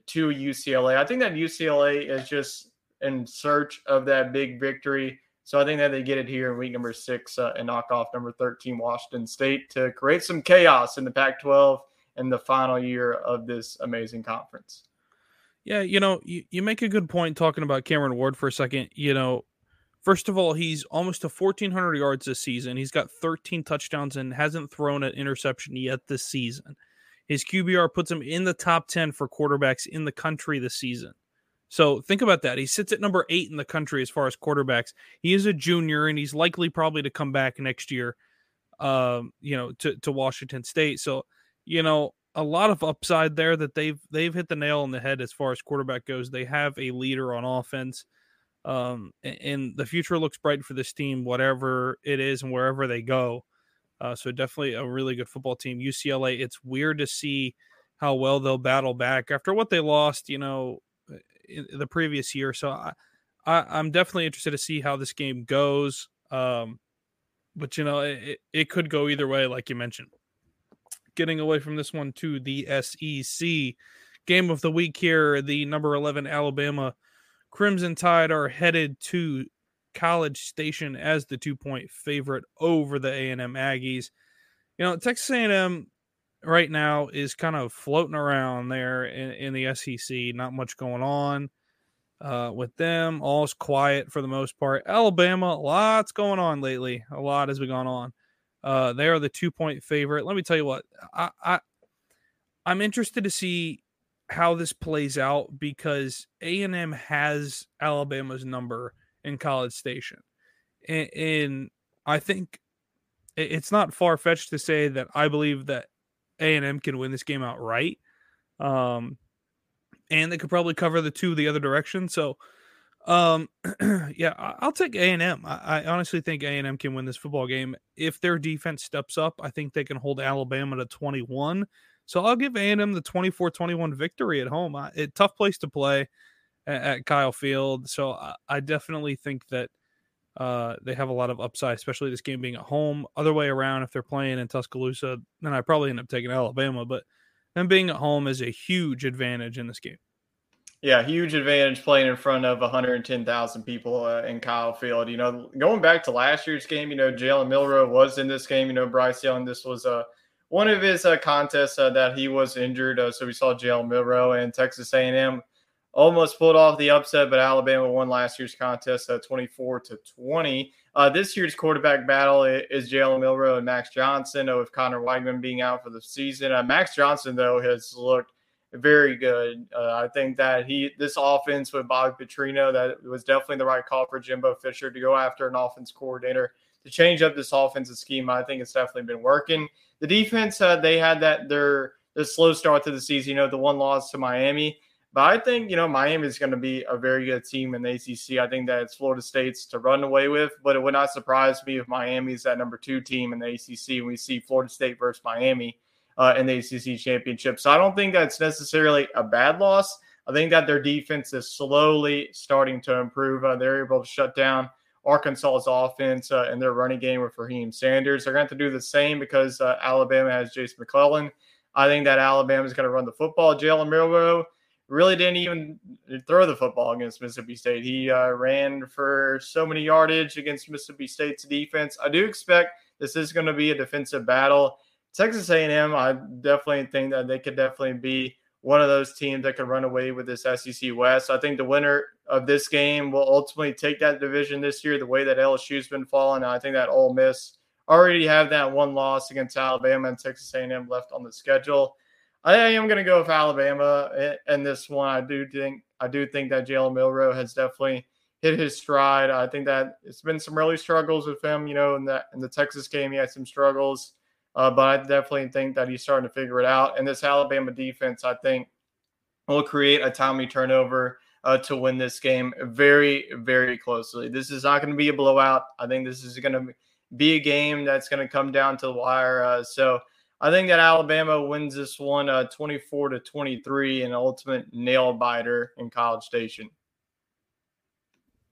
to 0.07 0.27
UCLA. 0.27 0.97
I 0.97 1.05
think 1.05 1.19
that 1.21 1.33
UCLA 1.33 2.09
is 2.09 2.27
just 2.27 2.69
in 3.01 3.25
search 3.25 3.81
of 3.85 4.05
that 4.05 4.33
big 4.33 4.59
victory. 4.59 5.19
So 5.43 5.59
I 5.59 5.65
think 5.65 5.79
that 5.79 5.91
they 5.91 6.03
get 6.03 6.17
it 6.17 6.27
here 6.27 6.51
in 6.51 6.57
week 6.57 6.73
number 6.73 6.93
six 6.93 7.39
uh, 7.39 7.53
and 7.57 7.67
knock 7.67 7.85
off 7.91 8.07
number 8.13 8.31
13 8.31 8.77
Washington 8.77 9.25
State 9.25 9.69
to 9.71 9.91
create 9.93 10.23
some 10.23 10.41
chaos 10.41 10.97
in 10.97 11.03
the 11.03 11.11
Pac 11.11 11.41
12 11.41 11.81
in 12.17 12.29
the 12.29 12.37
final 12.37 12.77
year 12.77 13.13
of 13.13 13.47
this 13.47 13.77
amazing 13.79 14.21
conference. 14.21 14.83
Yeah, 15.63 15.81
you 15.81 15.99
know, 15.99 16.19
you, 16.23 16.43
you 16.51 16.61
make 16.61 16.81
a 16.81 16.89
good 16.89 17.09
point 17.09 17.35
talking 17.37 17.63
about 17.63 17.85
Cameron 17.85 18.15
Ward 18.15 18.37
for 18.37 18.47
a 18.47 18.51
second. 18.51 18.89
You 18.93 19.13
know, 19.13 19.45
first 20.01 20.29
of 20.29 20.37
all, 20.37 20.53
he's 20.53 20.83
almost 20.85 21.21
to 21.21 21.29
1,400 21.29 21.95
yards 21.95 22.25
this 22.25 22.39
season. 22.39 22.77
He's 22.77 22.91
got 22.91 23.11
13 23.21 23.63
touchdowns 23.63 24.17
and 24.17 24.33
hasn't 24.33 24.71
thrown 24.71 25.03
an 25.03 25.13
interception 25.13 25.75
yet 25.75 26.01
this 26.07 26.25
season. 26.25 26.75
His 27.29 27.45
QBR 27.45 27.93
puts 27.93 28.11
him 28.11 28.21
in 28.21 28.43
the 28.43 28.55
top 28.55 28.87
10 28.87 29.13
for 29.13 29.29
quarterbacks 29.29 29.87
in 29.87 30.03
the 30.03 30.11
country 30.11 30.59
this 30.59 30.75
season. 30.75 31.13
So 31.69 32.01
think 32.01 32.23
about 32.23 32.41
that. 32.41 32.57
He 32.57 32.65
sits 32.65 32.91
at 32.91 32.99
number 32.99 33.25
eight 33.29 33.51
in 33.51 33.55
the 33.55 33.63
country 33.63 34.01
as 34.01 34.09
far 34.09 34.25
as 34.25 34.35
quarterbacks. 34.35 34.93
He 35.21 35.35
is 35.35 35.45
a 35.45 35.53
junior, 35.53 36.07
and 36.07 36.17
he's 36.17 36.33
likely 36.33 36.69
probably 36.69 37.03
to 37.03 37.11
come 37.11 37.31
back 37.31 37.59
next 37.59 37.91
year. 37.91 38.15
Um, 38.79 39.31
you 39.39 39.55
know, 39.55 39.71
to 39.73 39.95
to 39.97 40.11
Washington 40.11 40.63
State. 40.63 40.99
So 40.99 41.25
you 41.65 41.83
know, 41.83 42.15
a 42.33 42.43
lot 42.43 42.71
of 42.71 42.83
upside 42.83 43.35
there 43.35 43.55
that 43.55 43.75
they've 43.75 43.99
they've 44.09 44.33
hit 44.33 44.49
the 44.49 44.55
nail 44.55 44.79
on 44.79 44.89
the 44.89 44.99
head 44.99 45.21
as 45.21 45.31
far 45.31 45.51
as 45.51 45.61
quarterback 45.61 46.05
goes. 46.05 46.31
They 46.31 46.45
have 46.45 46.77
a 46.79 46.91
leader 46.91 47.35
on 47.35 47.45
offense. 47.45 48.05
Um, 48.65 49.11
and 49.23 49.77
the 49.77 49.85
future 49.85 50.17
looks 50.17 50.37
bright 50.37 50.63
for 50.63 50.73
this 50.73 50.91
team, 50.91 51.23
whatever 51.23 51.97
it 52.03 52.19
is 52.19 52.41
and 52.41 52.51
wherever 52.51 52.87
they 52.87 53.01
go. 53.01 53.45
Uh, 54.01 54.15
so 54.15 54.31
definitely 54.31 54.73
a 54.73 54.85
really 54.85 55.15
good 55.15 55.27
football 55.27 55.55
team. 55.55 55.79
UCLA, 55.79 56.39
it's 56.39 56.63
weird 56.63 56.99
to 56.99 57.07
see 57.07 57.55
how 57.97 58.15
well 58.15 58.39
they'll 58.39 58.57
battle 58.57 58.93
back 58.93 59.29
after 59.29 59.53
what 59.53 59.69
they 59.69 59.79
lost. 59.79 60.29
You 60.29 60.37
know, 60.37 60.79
the 61.73 61.87
previous 61.87 62.33
year. 62.35 62.53
So 62.53 62.69
I, 62.69 62.93
I 63.45 63.79
am 63.79 63.91
definitely 63.91 64.25
interested 64.25 64.51
to 64.51 64.57
see 64.57 64.81
how 64.81 64.95
this 64.95 65.13
game 65.13 65.43
goes. 65.43 66.07
Um, 66.31 66.79
but 67.55 67.77
you 67.77 67.83
know, 67.83 67.99
it, 67.99 68.39
it 68.53 68.69
could 68.69 68.89
go 68.89 69.07
either 69.09 69.27
way, 69.27 69.47
like 69.47 69.69
you 69.69 69.75
mentioned. 69.75 70.09
Getting 71.15 71.39
away 71.39 71.59
from 71.59 71.75
this 71.75 71.91
one 71.91 72.13
to 72.13 72.39
the 72.39 72.67
SEC 72.81 73.75
game 74.25 74.49
of 74.49 74.61
the 74.61 74.71
week 74.71 74.95
here, 74.95 75.41
the 75.41 75.65
number 75.65 75.95
11 75.95 76.27
Alabama 76.27 76.93
Crimson 77.51 77.95
Tide 77.95 78.31
are 78.31 78.47
headed 78.47 78.99
to 79.01 79.45
College 79.93 80.41
Station 80.41 80.95
as 80.95 81.25
the 81.25 81.37
two 81.37 81.55
point 81.55 81.89
favorite 81.89 82.43
over 82.59 82.99
the 82.99 83.11
A&M 83.11 83.53
Aggies. 83.53 84.11
You 84.77 84.85
know, 84.85 84.95
Texas 84.97 85.29
A&M 85.29 85.87
right 86.43 86.71
now 86.71 87.07
is 87.07 87.35
kind 87.35 87.55
of 87.55 87.73
floating 87.73 88.15
around 88.15 88.69
there 88.69 89.05
in, 89.05 89.31
in 89.31 89.53
the 89.53 89.73
SEC. 89.75 90.35
Not 90.35 90.53
much 90.53 90.77
going 90.77 91.03
on 91.03 91.49
uh, 92.21 92.51
with 92.53 92.75
them. 92.77 93.21
All's 93.21 93.53
quiet 93.53 94.11
for 94.11 94.21
the 94.21 94.27
most 94.27 94.57
part. 94.59 94.83
Alabama, 94.85 95.55
lots 95.55 96.11
going 96.11 96.39
on 96.39 96.61
lately. 96.61 97.03
A 97.11 97.19
lot 97.19 97.49
has 97.49 97.59
been 97.59 97.69
going 97.69 97.87
on. 97.87 98.13
Uh, 98.63 98.93
they 98.93 99.07
are 99.07 99.19
the 99.19 99.29
two 99.29 99.51
point 99.51 99.83
favorite. 99.83 100.25
Let 100.25 100.35
me 100.35 100.41
tell 100.41 100.57
you 100.57 100.65
what 100.65 100.83
I, 101.13 101.29
I 101.43 101.59
I'm 102.65 102.81
interested 102.81 103.23
to 103.23 103.29
see 103.29 103.83
how 104.29 104.53
this 104.53 104.73
plays 104.73 105.17
out 105.17 105.59
because 105.59 106.27
A 106.41 106.61
and 106.61 106.75
M 106.75 106.91
has 106.91 107.65
Alabama's 107.81 108.45
number 108.45 108.93
in 109.29 109.37
College 109.37 109.73
Station, 109.73 110.19
and, 110.87 111.09
and 111.15 111.69
I 112.05 112.19
think 112.19 112.59
it's 113.37 113.71
not 113.71 113.93
far 113.93 114.17
fetched 114.17 114.49
to 114.49 114.59
say 114.59 114.89
that 114.89 115.07
I 115.15 115.27
believe 115.29 115.67
that 115.67 115.85
a&M 116.39 116.79
can 116.79 116.97
win 116.97 117.11
this 117.11 117.23
game 117.23 117.43
outright. 117.43 117.99
Um, 118.59 119.17
and 120.11 120.31
they 120.31 120.37
could 120.37 120.49
probably 120.49 120.73
cover 120.73 121.01
the 121.01 121.11
two 121.11 121.35
the 121.35 121.47
other 121.47 121.59
direction. 121.59 122.09
So, 122.09 122.37
um, 123.05 123.47
yeah, 124.15 124.33
I'll 124.37 124.71
take 124.71 124.95
A&M. 124.95 125.43
I, 125.45 125.81
I 125.81 125.85
honestly 125.85 126.21
think 126.21 126.43
A&M 126.43 126.77
can 126.77 126.93
win 126.93 127.05
this 127.05 127.17
football 127.17 127.47
game. 127.47 127.75
If 127.95 128.19
their 128.19 128.37
defense 128.37 128.83
steps 128.83 129.17
up, 129.17 129.39
I 129.41 129.49
think 129.49 129.73
they 129.73 129.83
can 129.83 129.97
hold 129.97 130.19
Alabama 130.19 130.75
to 130.77 130.85
21. 130.85 131.65
So 132.05 132.25
I'll 132.25 132.35
give 132.35 132.55
A&M 132.55 132.91
the 132.91 133.01
24-21 133.01 133.93
victory 133.93 134.41
at 134.41 134.47
home. 134.47 134.75
A 134.75 135.07
tough 135.07 135.35
place 135.35 135.57
to 135.59 135.67
play 135.67 136.07
at, 136.69 136.83
at 136.83 137.05
Kyle 137.05 137.31
Field. 137.31 137.89
So 137.89 138.11
I, 138.11 138.35
I 138.47 138.59
definitely 138.59 139.15
think 139.15 139.47
that 139.47 139.69
uh, 140.37 140.75
they 140.81 140.93
have 140.93 141.09
a 141.09 141.13
lot 141.13 141.29
of 141.29 141.41
upside, 141.41 141.75
especially 141.75 142.09
this 142.09 142.21
game 142.21 142.41
being 142.41 142.55
at 142.55 142.61
home. 142.61 143.05
Other 143.17 143.33
way 143.33 143.47
around, 143.47 143.83
if 143.83 143.91
they're 143.91 144.03
playing 144.03 144.39
in 144.39 144.47
Tuscaloosa, 144.47 145.17
then 145.41 145.53
I 145.53 145.61
probably 145.61 145.89
end 145.89 145.99
up 145.99 146.07
taking 146.07 146.31
Alabama. 146.31 146.85
But 146.85 147.03
them 147.55 147.67
being 147.67 147.89
at 147.89 147.97
home 147.97 148.27
is 148.27 148.41
a 148.41 148.51
huge 148.51 149.05
advantage 149.05 149.57
in 149.57 149.67
this 149.67 149.79
game. 149.79 149.97
Yeah, 150.81 151.03
huge 151.03 151.33
advantage 151.33 151.83
playing 151.83 152.07
in 152.07 152.15
front 152.15 152.45
of 152.45 152.61
110,000 152.61 153.63
people 153.63 154.05
uh, 154.05 154.21
in 154.21 154.39
Kyle 154.39 154.71
Field. 154.71 155.09
You 155.09 155.17
know, 155.17 155.51
going 155.57 155.81
back 155.81 156.03
to 156.03 156.11
last 156.11 156.47
year's 156.47 156.65
game, 156.65 156.89
you 156.89 156.95
know, 156.95 157.11
Jalen 157.11 157.49
Milroe 157.49 157.89
was 157.89 158.17
in 158.17 158.29
this 158.29 158.47
game. 158.47 158.67
You 158.67 158.73
know, 158.73 158.87
Bryce 158.87 159.21
Young, 159.21 159.43
this 159.43 159.65
was 159.65 159.85
uh, 159.85 160.03
one 160.47 160.69
of 160.69 160.81
his 160.81 161.03
uh, 161.03 161.17
contests 161.17 161.77
uh, 161.79 161.89
that 161.89 162.17
he 162.17 162.29
was 162.29 162.55
injured. 162.55 162.97
Uh, 162.97 163.11
so 163.11 163.25
we 163.25 163.33
saw 163.33 163.53
Jalen 163.53 163.89
Milroe 163.89 164.33
and 164.33 164.53
Texas 164.53 164.93
A&M 164.93 165.41
almost 165.93 166.37
pulled 166.37 166.55
off 166.55 166.77
the 166.77 166.89
upset, 166.89 167.29
but 167.29 167.39
Alabama 167.39 167.89
won 167.89 168.09
last 168.09 168.37
year's 168.39 168.55
contest 168.55 169.09
at 169.09 169.25
24 169.25 169.79
to 169.81 169.99
20. 170.15 170.71
Uh, 170.95 171.09
this 171.09 171.35
year's 171.35 171.55
quarterback 171.55 172.05
battle 172.05 172.43
is 172.43 172.91
Jalen 172.91 173.21
Milroe 173.21 173.57
and 173.57 173.65
Max 173.65 173.89
Johnson, 173.89 174.55
with 174.57 174.71
Conner 174.71 175.01
Weigman 175.01 175.41
being 175.41 175.61
out 175.61 175.83
for 175.83 175.89
the 175.89 176.01
season. 176.01 176.51
Uh, 176.51 176.63
Max 176.63 176.95
Johnson, 176.95 177.35
though, 177.35 177.61
has 177.61 177.93
looked 177.95 178.33
very 178.73 179.15
good. 179.15 179.67
Uh, 179.75 179.93
I 179.93 180.07
think 180.09 180.37
that 180.37 180.65
he 180.65 180.91
this 180.99 181.15
offense 181.17 181.73
with 181.73 181.87
Bobby 181.87 182.25
Petrino 182.25 182.71
that 182.71 183.03
was 183.03 183.23
definitely 183.23 183.57
the 183.57 183.65
right 183.65 183.85
call 183.85 184.05
for 184.05 184.19
Jimbo 184.19 184.55
Fisher 184.55 184.91
to 184.91 184.99
go 184.99 185.15
after 185.15 185.47
an 185.47 185.55
offense 185.55 185.91
coordinator 185.91 186.53
to 186.83 186.91
change 186.91 187.21
up 187.21 187.35
this 187.35 187.51
offensive 187.51 187.97
scheme. 187.97 188.29
I 188.29 188.43
think 188.43 188.61
it's 188.61 188.73
definitely 188.73 189.03
been 189.03 189.23
working. 189.23 189.67
The 190.01 190.07
defense, 190.07 190.61
uh, 190.61 190.77
they 190.77 190.97
had 190.97 191.19
that 191.21 191.49
their 191.49 191.93
the 192.13 192.23
slow 192.23 192.53
start 192.53 192.83
to 192.83 192.91
the 192.91 193.01
season. 193.01 193.31
You 193.31 193.35
know, 193.37 193.49
the 193.49 193.57
one 193.57 193.77
loss 193.77 194.11
to 194.11 194.17
Miami. 194.17 194.77
But 195.11 195.21
I 195.23 195.39
think, 195.39 195.71
you 195.71 195.75
know, 195.75 195.87
Miami 195.87 196.27
is 196.27 196.37
going 196.37 196.51
to 196.51 196.57
be 196.57 196.85
a 196.87 196.95
very 196.95 197.25
good 197.25 197.43
team 197.43 197.73
in 197.73 197.81
the 197.81 197.91
ACC. 197.91 198.37
I 198.37 198.47
think 198.47 198.67
that 198.67 198.83
it's 198.83 198.95
Florida 198.95 199.21
State's 199.21 199.65
to 199.67 199.79
run 199.79 200.03
away 200.03 200.27
with, 200.27 200.51
but 200.63 200.75
it 200.75 200.83
would 200.83 200.93
not 200.93 201.11
surprise 201.11 201.61
me 201.65 201.79
if 201.79 201.87
Miami 201.87 202.33
is 202.33 202.43
that 202.43 202.59
number 202.59 202.77
two 202.77 203.01
team 203.01 203.33
in 203.33 203.39
the 203.39 203.47
ACC 203.47 204.05
we 204.05 204.15
see 204.15 204.39
Florida 204.39 204.71
State 204.71 204.99
versus 204.99 205.23
Miami 205.25 205.79
uh, 206.19 206.35
in 206.37 206.45
the 206.45 206.59
ACC 206.59 206.99
championship. 206.99 207.59
So 207.59 207.71
I 207.71 207.77
don't 207.77 207.95
think 207.95 208.13
that's 208.13 208.39
necessarily 208.39 209.07
a 209.15 209.23
bad 209.23 209.59
loss. 209.59 209.97
I 210.27 210.31
think 210.31 210.51
that 210.51 210.67
their 210.67 210.81
defense 210.81 211.33
is 211.33 211.51
slowly 211.53 212.29
starting 212.31 212.79
to 212.81 212.99
improve. 212.99 213.43
Uh, 213.43 213.55
they're 213.55 213.83
able 213.83 214.01
to 214.01 214.07
shut 214.07 214.35
down 214.35 214.69
Arkansas's 215.05 215.65
offense 215.67 216.31
uh, 216.31 216.49
and 216.51 216.61
their 216.61 216.73
running 216.73 216.99
game 216.99 217.21
with 217.21 217.35
Raheim 217.35 217.73
Sanders. 217.73 218.25
They're 218.25 218.33
going 218.33 218.45
to 218.45 218.53
have 218.53 218.59
to 218.59 218.63
do 218.63 218.69
the 218.69 218.81
same 218.81 219.17
because 219.17 219.59
uh, 219.59 219.77
Alabama 219.81 220.29
has 220.29 220.53
Jason 220.53 220.75
McClellan. 220.77 221.31
I 221.73 221.87
think 221.87 222.05
that 222.05 222.19
Alabama 222.19 222.65
is 222.65 222.73
going 222.73 222.83
to 222.83 222.91
run 222.91 223.05
the 223.05 223.11
football. 223.11 223.55
Jalen 223.55 223.89
Milroe 223.89 224.45
really 224.89 225.15
didn't 225.15 225.37
even 225.37 225.79
throw 226.27 226.45
the 226.45 226.55
football 226.55 226.91
against 226.93 227.21
Mississippi 227.21 227.55
State. 227.55 227.83
He 227.83 228.09
uh, 228.09 228.31
ran 228.31 228.87
for 228.87 229.39
so 229.41 229.65
many 229.65 229.81
yardage 229.81 230.37
against 230.37 230.69
Mississippi 230.69 231.07
State's 231.07 231.43
defense. 231.43 231.97
I 232.03 232.09
do 232.09 232.25
expect 232.25 232.81
this 232.97 233.15
is 233.15 233.31
going 233.31 233.45
to 233.45 233.53
be 233.53 233.71
a 233.71 233.75
defensive 233.75 234.25
battle. 234.25 234.77
Texas 235.13 235.49
A&M, 235.49 235.95
I 235.95 236.13
definitely 236.41 236.87
think 236.87 237.11
that 237.11 237.27
they 237.27 237.39
could 237.39 237.55
definitely 237.55 237.93
be 237.93 238.35
one 238.61 238.81
of 238.81 238.87
those 238.87 239.13
teams 239.13 239.43
that 239.43 239.55
could 239.55 239.67
run 239.67 239.83
away 239.83 240.11
with 240.11 240.25
this 240.25 240.43
SEC 240.43 240.95
West. 240.95 241.29
I 241.29 241.39
think 241.39 241.57
the 241.57 241.63
winner 241.63 242.05
of 242.27 242.45
this 242.45 242.67
game 242.67 243.11
will 243.11 243.27
ultimately 243.27 243.73
take 243.73 243.99
that 243.99 244.19
division 244.19 244.59
this 244.59 244.83
year. 244.83 244.97
The 244.97 245.05
way 245.05 245.23
that 245.23 245.37
LSU's 245.37 245.87
been 245.87 246.05
falling, 246.05 246.43
I 246.43 246.59
think 246.59 246.75
that 246.75 246.89
Ole 246.89 247.13
Miss 247.13 247.57
already 247.87 248.27
have 248.27 248.49
that 248.49 248.71
one 248.71 248.93
loss 248.93 249.31
against 249.31 249.57
Alabama 249.57 250.09
and 250.09 250.19
Texas 250.19 250.53
A&M 250.53 250.87
left 250.89 251.11
on 251.11 251.23
the 251.23 251.31
schedule. 251.31 251.95
I 252.43 252.55
am 252.55 252.87
going 252.87 252.97
to 252.97 253.03
go 253.03 253.19
with 253.19 253.29
Alabama 253.29 254.35
in 254.47 254.63
this 254.63 254.89
one. 254.89 255.09
I 255.09 255.21
do 255.21 255.47
think 255.47 255.83
I 255.99 256.07
do 256.07 256.25
think 256.25 256.49
that 256.51 256.67
Jalen 256.67 256.93
Milroe 256.93 257.33
has 257.33 257.53
definitely 257.53 258.05
hit 258.41 258.57
his 258.57 258.77
stride. 258.77 259.29
I 259.29 259.47
think 259.47 259.65
that 259.65 259.97
it's 260.03 260.21
been 260.21 260.39
some 260.39 260.57
early 260.57 260.77
struggles 260.77 261.27
with 261.27 261.43
him. 261.43 261.67
You 261.67 261.73
know, 261.73 261.95
in 261.95 262.05
that 262.05 262.25
in 262.33 262.39
the 262.39 262.49
Texas 262.49 262.87
game, 262.87 263.11
he 263.11 263.17
had 263.17 263.29
some 263.29 263.45
struggles, 263.45 264.13
uh, 264.55 264.71
but 264.71 264.87
I 264.87 264.97
definitely 264.97 265.49
think 265.49 265.75
that 265.75 265.89
he's 265.89 266.01
starting 266.01 266.29
to 266.29 266.33
figure 266.33 266.59
it 266.59 266.65
out. 266.65 266.97
And 266.97 267.07
this 267.07 267.23
Alabama 267.23 267.71
defense, 267.71 268.23
I 268.23 268.35
think, 268.35 268.69
will 269.47 269.63
create 269.63 270.01
a 270.01 270.09
timely 270.09 270.47
turnover 270.47 271.19
uh, 271.43 271.57
to 271.57 271.75
win 271.75 271.97
this 271.97 272.19
game 272.19 272.53
very, 272.61 273.25
very 273.33 273.77
closely. 273.77 274.29
This 274.29 274.51
is 274.51 274.63
not 274.63 274.81
going 274.81 274.93
to 274.93 274.97
be 274.97 275.09
a 275.09 275.13
blowout. 275.13 275.63
I 275.77 275.87
think 275.87 276.05
this 276.05 276.23
is 276.23 276.37
going 276.39 276.53
to 276.53 276.73
be 277.17 277.33
a 277.33 277.39
game 277.39 277.83
that's 277.83 278.07
going 278.07 278.25
to 278.25 278.31
come 278.31 278.51
down 278.51 278.77
to 278.77 278.87
the 278.87 278.93
wire. 278.93 279.43
Uh, 279.43 279.63
so 279.63 279.99
I 280.41 280.51
think 280.51 280.69
that 280.69 280.79
Alabama 280.79 281.41
wins 281.41 281.75
this 281.75 281.99
one 281.99 282.29
uh, 282.29 282.45
24 282.45 283.09
to 283.09 283.19
23, 283.19 284.03
an 284.03 284.13
ultimate 284.13 284.67
nail 284.71 285.11
biter 285.11 285.71
in 285.77 285.89
College 285.89 286.23
Station. 286.23 286.69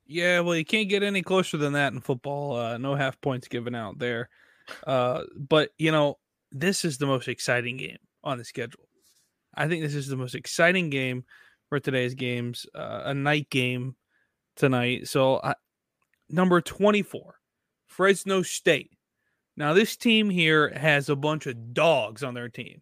Yeah, 0.06 0.42
well, 0.42 0.56
you 0.56 0.66
can't 0.66 0.90
get 0.90 1.04
any 1.04 1.22
closer 1.22 1.58
than 1.58 1.74
that 1.74 1.94
in 1.94 2.02
football. 2.02 2.56
Uh, 2.56 2.78
no 2.78 2.96
half 2.96 3.20
points 3.22 3.48
given 3.48 3.74
out 3.74 4.00
there. 4.00 4.30
Uh, 4.86 5.24
but, 5.36 5.70
you 5.78 5.92
know, 5.92 6.18
this 6.52 6.84
is 6.84 6.98
the 6.98 7.06
most 7.06 7.28
exciting 7.28 7.78
game 7.78 7.98
on 8.24 8.38
the 8.38 8.46
schedule. 8.46 8.88
I 9.56 9.68
think 9.68 9.82
this 9.82 9.96
is 9.96 10.08
the 10.08 10.18
most 10.18 10.36
exciting 10.36 10.90
game 10.90 11.24
for 11.70 11.80
today's 11.80 12.16
games, 12.16 12.66
uh, 12.76 13.04
a 13.06 13.14
night 13.14 13.50
game 13.50 13.96
tonight. 14.56 15.08
So, 15.08 15.42
number 16.30 16.62
24, 16.62 17.36
Fresno 17.88 18.42
State 18.42 18.97
now, 19.58 19.74
this 19.74 19.98
team 19.98 20.30
here 20.30 20.70
has 20.70 21.10
a 21.10 21.16
bunch 21.16 21.48
of 21.48 21.74
dogs 21.74 22.24
on 22.24 22.36
their 22.36 22.48
team. 22.48 22.82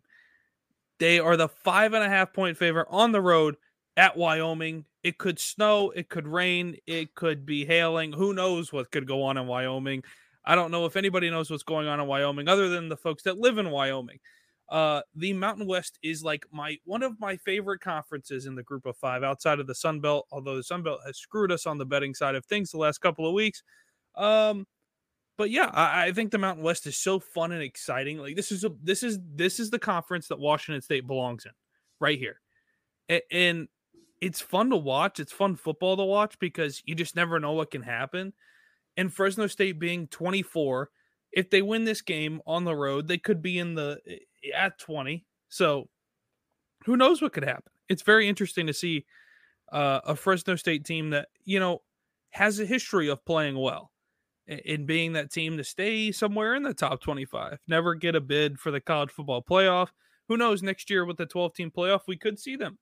They 1.00 1.20
are 1.20 1.38
the 1.38 1.48
five 1.48 1.94
and 1.94 2.04
a 2.04 2.10
half 2.10 2.34
point 2.34 2.58
favorite 2.58 2.88
on 2.90 3.14
the 3.14 3.22
road 3.22 3.56
at 3.96 4.18
Wyoming. 4.18 4.86
It 5.02 5.18
could 5.18 5.40
snow, 5.40 5.92
it 5.92 6.10
could 6.10 6.28
rain, 6.28 6.76
it 6.86 7.16
could 7.16 7.46
be 7.46 7.66
hailing. 7.66 8.12
Who 8.12 8.34
knows 8.34 8.74
what 8.74 8.92
could 8.92 9.08
go 9.08 9.24
on 9.24 9.38
in 9.38 9.48
Wyoming? 9.48 10.04
I 10.44 10.56
don't 10.56 10.70
know 10.70 10.86
if 10.86 10.98
anybody 10.98 11.30
knows 11.30 11.50
what's 11.50 11.64
going 11.64 11.88
on 11.88 12.00
in 12.00 12.08
Wyoming 12.08 12.50
other 12.50 12.68
than 12.68 12.90
the 12.90 12.98
folks 12.98 13.24
that 13.24 13.38
live 13.38 13.58
in 13.58 13.72
Wyoming. 13.72 14.20
Uh, 14.68 15.02
the 15.16 15.32
Mountain 15.32 15.68
West 15.68 15.98
is 16.04 16.24
like 16.24 16.46
my 16.52 16.78
one 16.86 17.04
of 17.04 17.20
my 17.20 17.38
favorite 17.38 17.80
conferences 17.80 18.48
in 18.48 18.56
the 18.56 18.64
group 18.64 18.86
of 18.86 18.98
five 18.98 19.24
outside 19.24 19.60
of 19.60 19.68
the 19.68 19.76
Sun 19.76 20.02
Belt, 20.02 20.28
although 20.32 20.56
the 20.58 20.64
Sun 20.64 20.84
Belt 20.84 21.00
has 21.06 21.18
screwed 21.18 21.52
us 21.52 21.66
on 21.66 21.78
the 21.78 21.86
betting 21.86 22.16
side 22.16 22.36
of 22.36 22.46
things 22.46 22.72
the 22.72 22.78
last 22.78 23.00
couple 23.00 23.28
of 23.28 23.34
weeks. 23.34 23.64
Um, 24.16 24.66
but 25.38 25.50
yeah, 25.50 25.70
I, 25.74 26.08
I, 26.08 26.12
think 26.12 26.32
the 26.32 26.38
Mountain 26.38 26.64
West 26.64 26.88
is 26.88 26.98
so 26.98 27.20
fun 27.20 27.52
and 27.52 27.62
exciting. 27.62 28.18
Like 28.18 28.36
this 28.36 28.52
is 28.52 28.64
a 28.64 28.72
this 28.82 29.04
is 29.04 29.20
this 29.36 29.60
is 29.60 29.70
the 29.70 29.80
conference 29.80 30.28
that 30.30 30.40
Washington 30.40 30.82
State 30.82 31.08
belongs 31.08 31.46
in, 31.46 31.52
right 32.00 32.18
here, 32.18 32.42
and, 33.10 33.22
and 33.32 33.68
it's 34.22 34.42
fun 34.42 34.70
to 34.70 34.78
watch. 34.78 35.20
It's 35.20 35.32
fun 35.32 35.56
football 35.56 35.98
to 35.98 36.04
watch 36.04 36.40
because 36.40 36.82
you 36.86 36.96
just 36.96 37.16
never 37.16 37.40
know 37.40 37.52
what 37.54 37.72
can 37.72 37.82
happen. 37.82 38.34
And 38.98 39.14
Fresno 39.14 39.48
State 39.48 39.78
being 39.78 40.08
24, 40.08 40.90
if 41.34 41.50
they 41.50 41.62
win 41.62 41.84
this 41.84 42.02
game 42.02 42.42
on 42.48 42.64
the 42.64 42.76
road, 42.76 43.08
they 43.08 43.18
could 43.18 43.42
be 43.42 43.60
in 43.60 43.76
the 43.76 44.00
at 44.56 44.80
20. 44.80 45.26
So 45.50 45.90
who 46.86 46.96
knows 46.96 47.22
what 47.22 47.34
could 47.34 47.44
happen? 47.44 47.72
It's 47.90 48.04
very 48.04 48.30
interesting 48.30 48.68
to 48.68 48.74
see 48.74 49.06
uh, 49.72 50.00
a 50.06 50.16
Fresno 50.16 50.56
State 50.56 50.86
team 50.86 51.10
that 51.10 51.28
you 51.44 51.60
know 51.60 51.82
has 52.30 52.60
a 52.60 52.66
history 52.66 53.10
of 53.10 53.24
playing 53.26 53.58
well 53.58 53.92
in 54.48 54.86
being 54.86 55.14
that 55.14 55.32
team 55.32 55.58
to 55.58 55.64
stay 55.64 56.12
somewhere 56.12 56.56
in 56.56 56.64
the 56.64 56.74
top 56.74 57.02
25, 57.02 57.60
never 57.68 57.96
get 57.96 58.16
a 58.16 58.22
bid 58.22 58.60
for 58.60 58.72
the 58.72 58.82
college 58.82 59.12
football 59.12 59.42
playoff. 59.42 59.90
Who 60.28 60.38
knows 60.38 60.64
next 60.64 60.90
year 60.90 61.06
with 61.06 61.18
the 61.18 61.26
12 61.26 61.54
team 61.54 61.72
playoff, 61.72 62.02
we 62.08 62.18
could 62.18 62.40
see 62.40 62.56
them. 62.56 62.78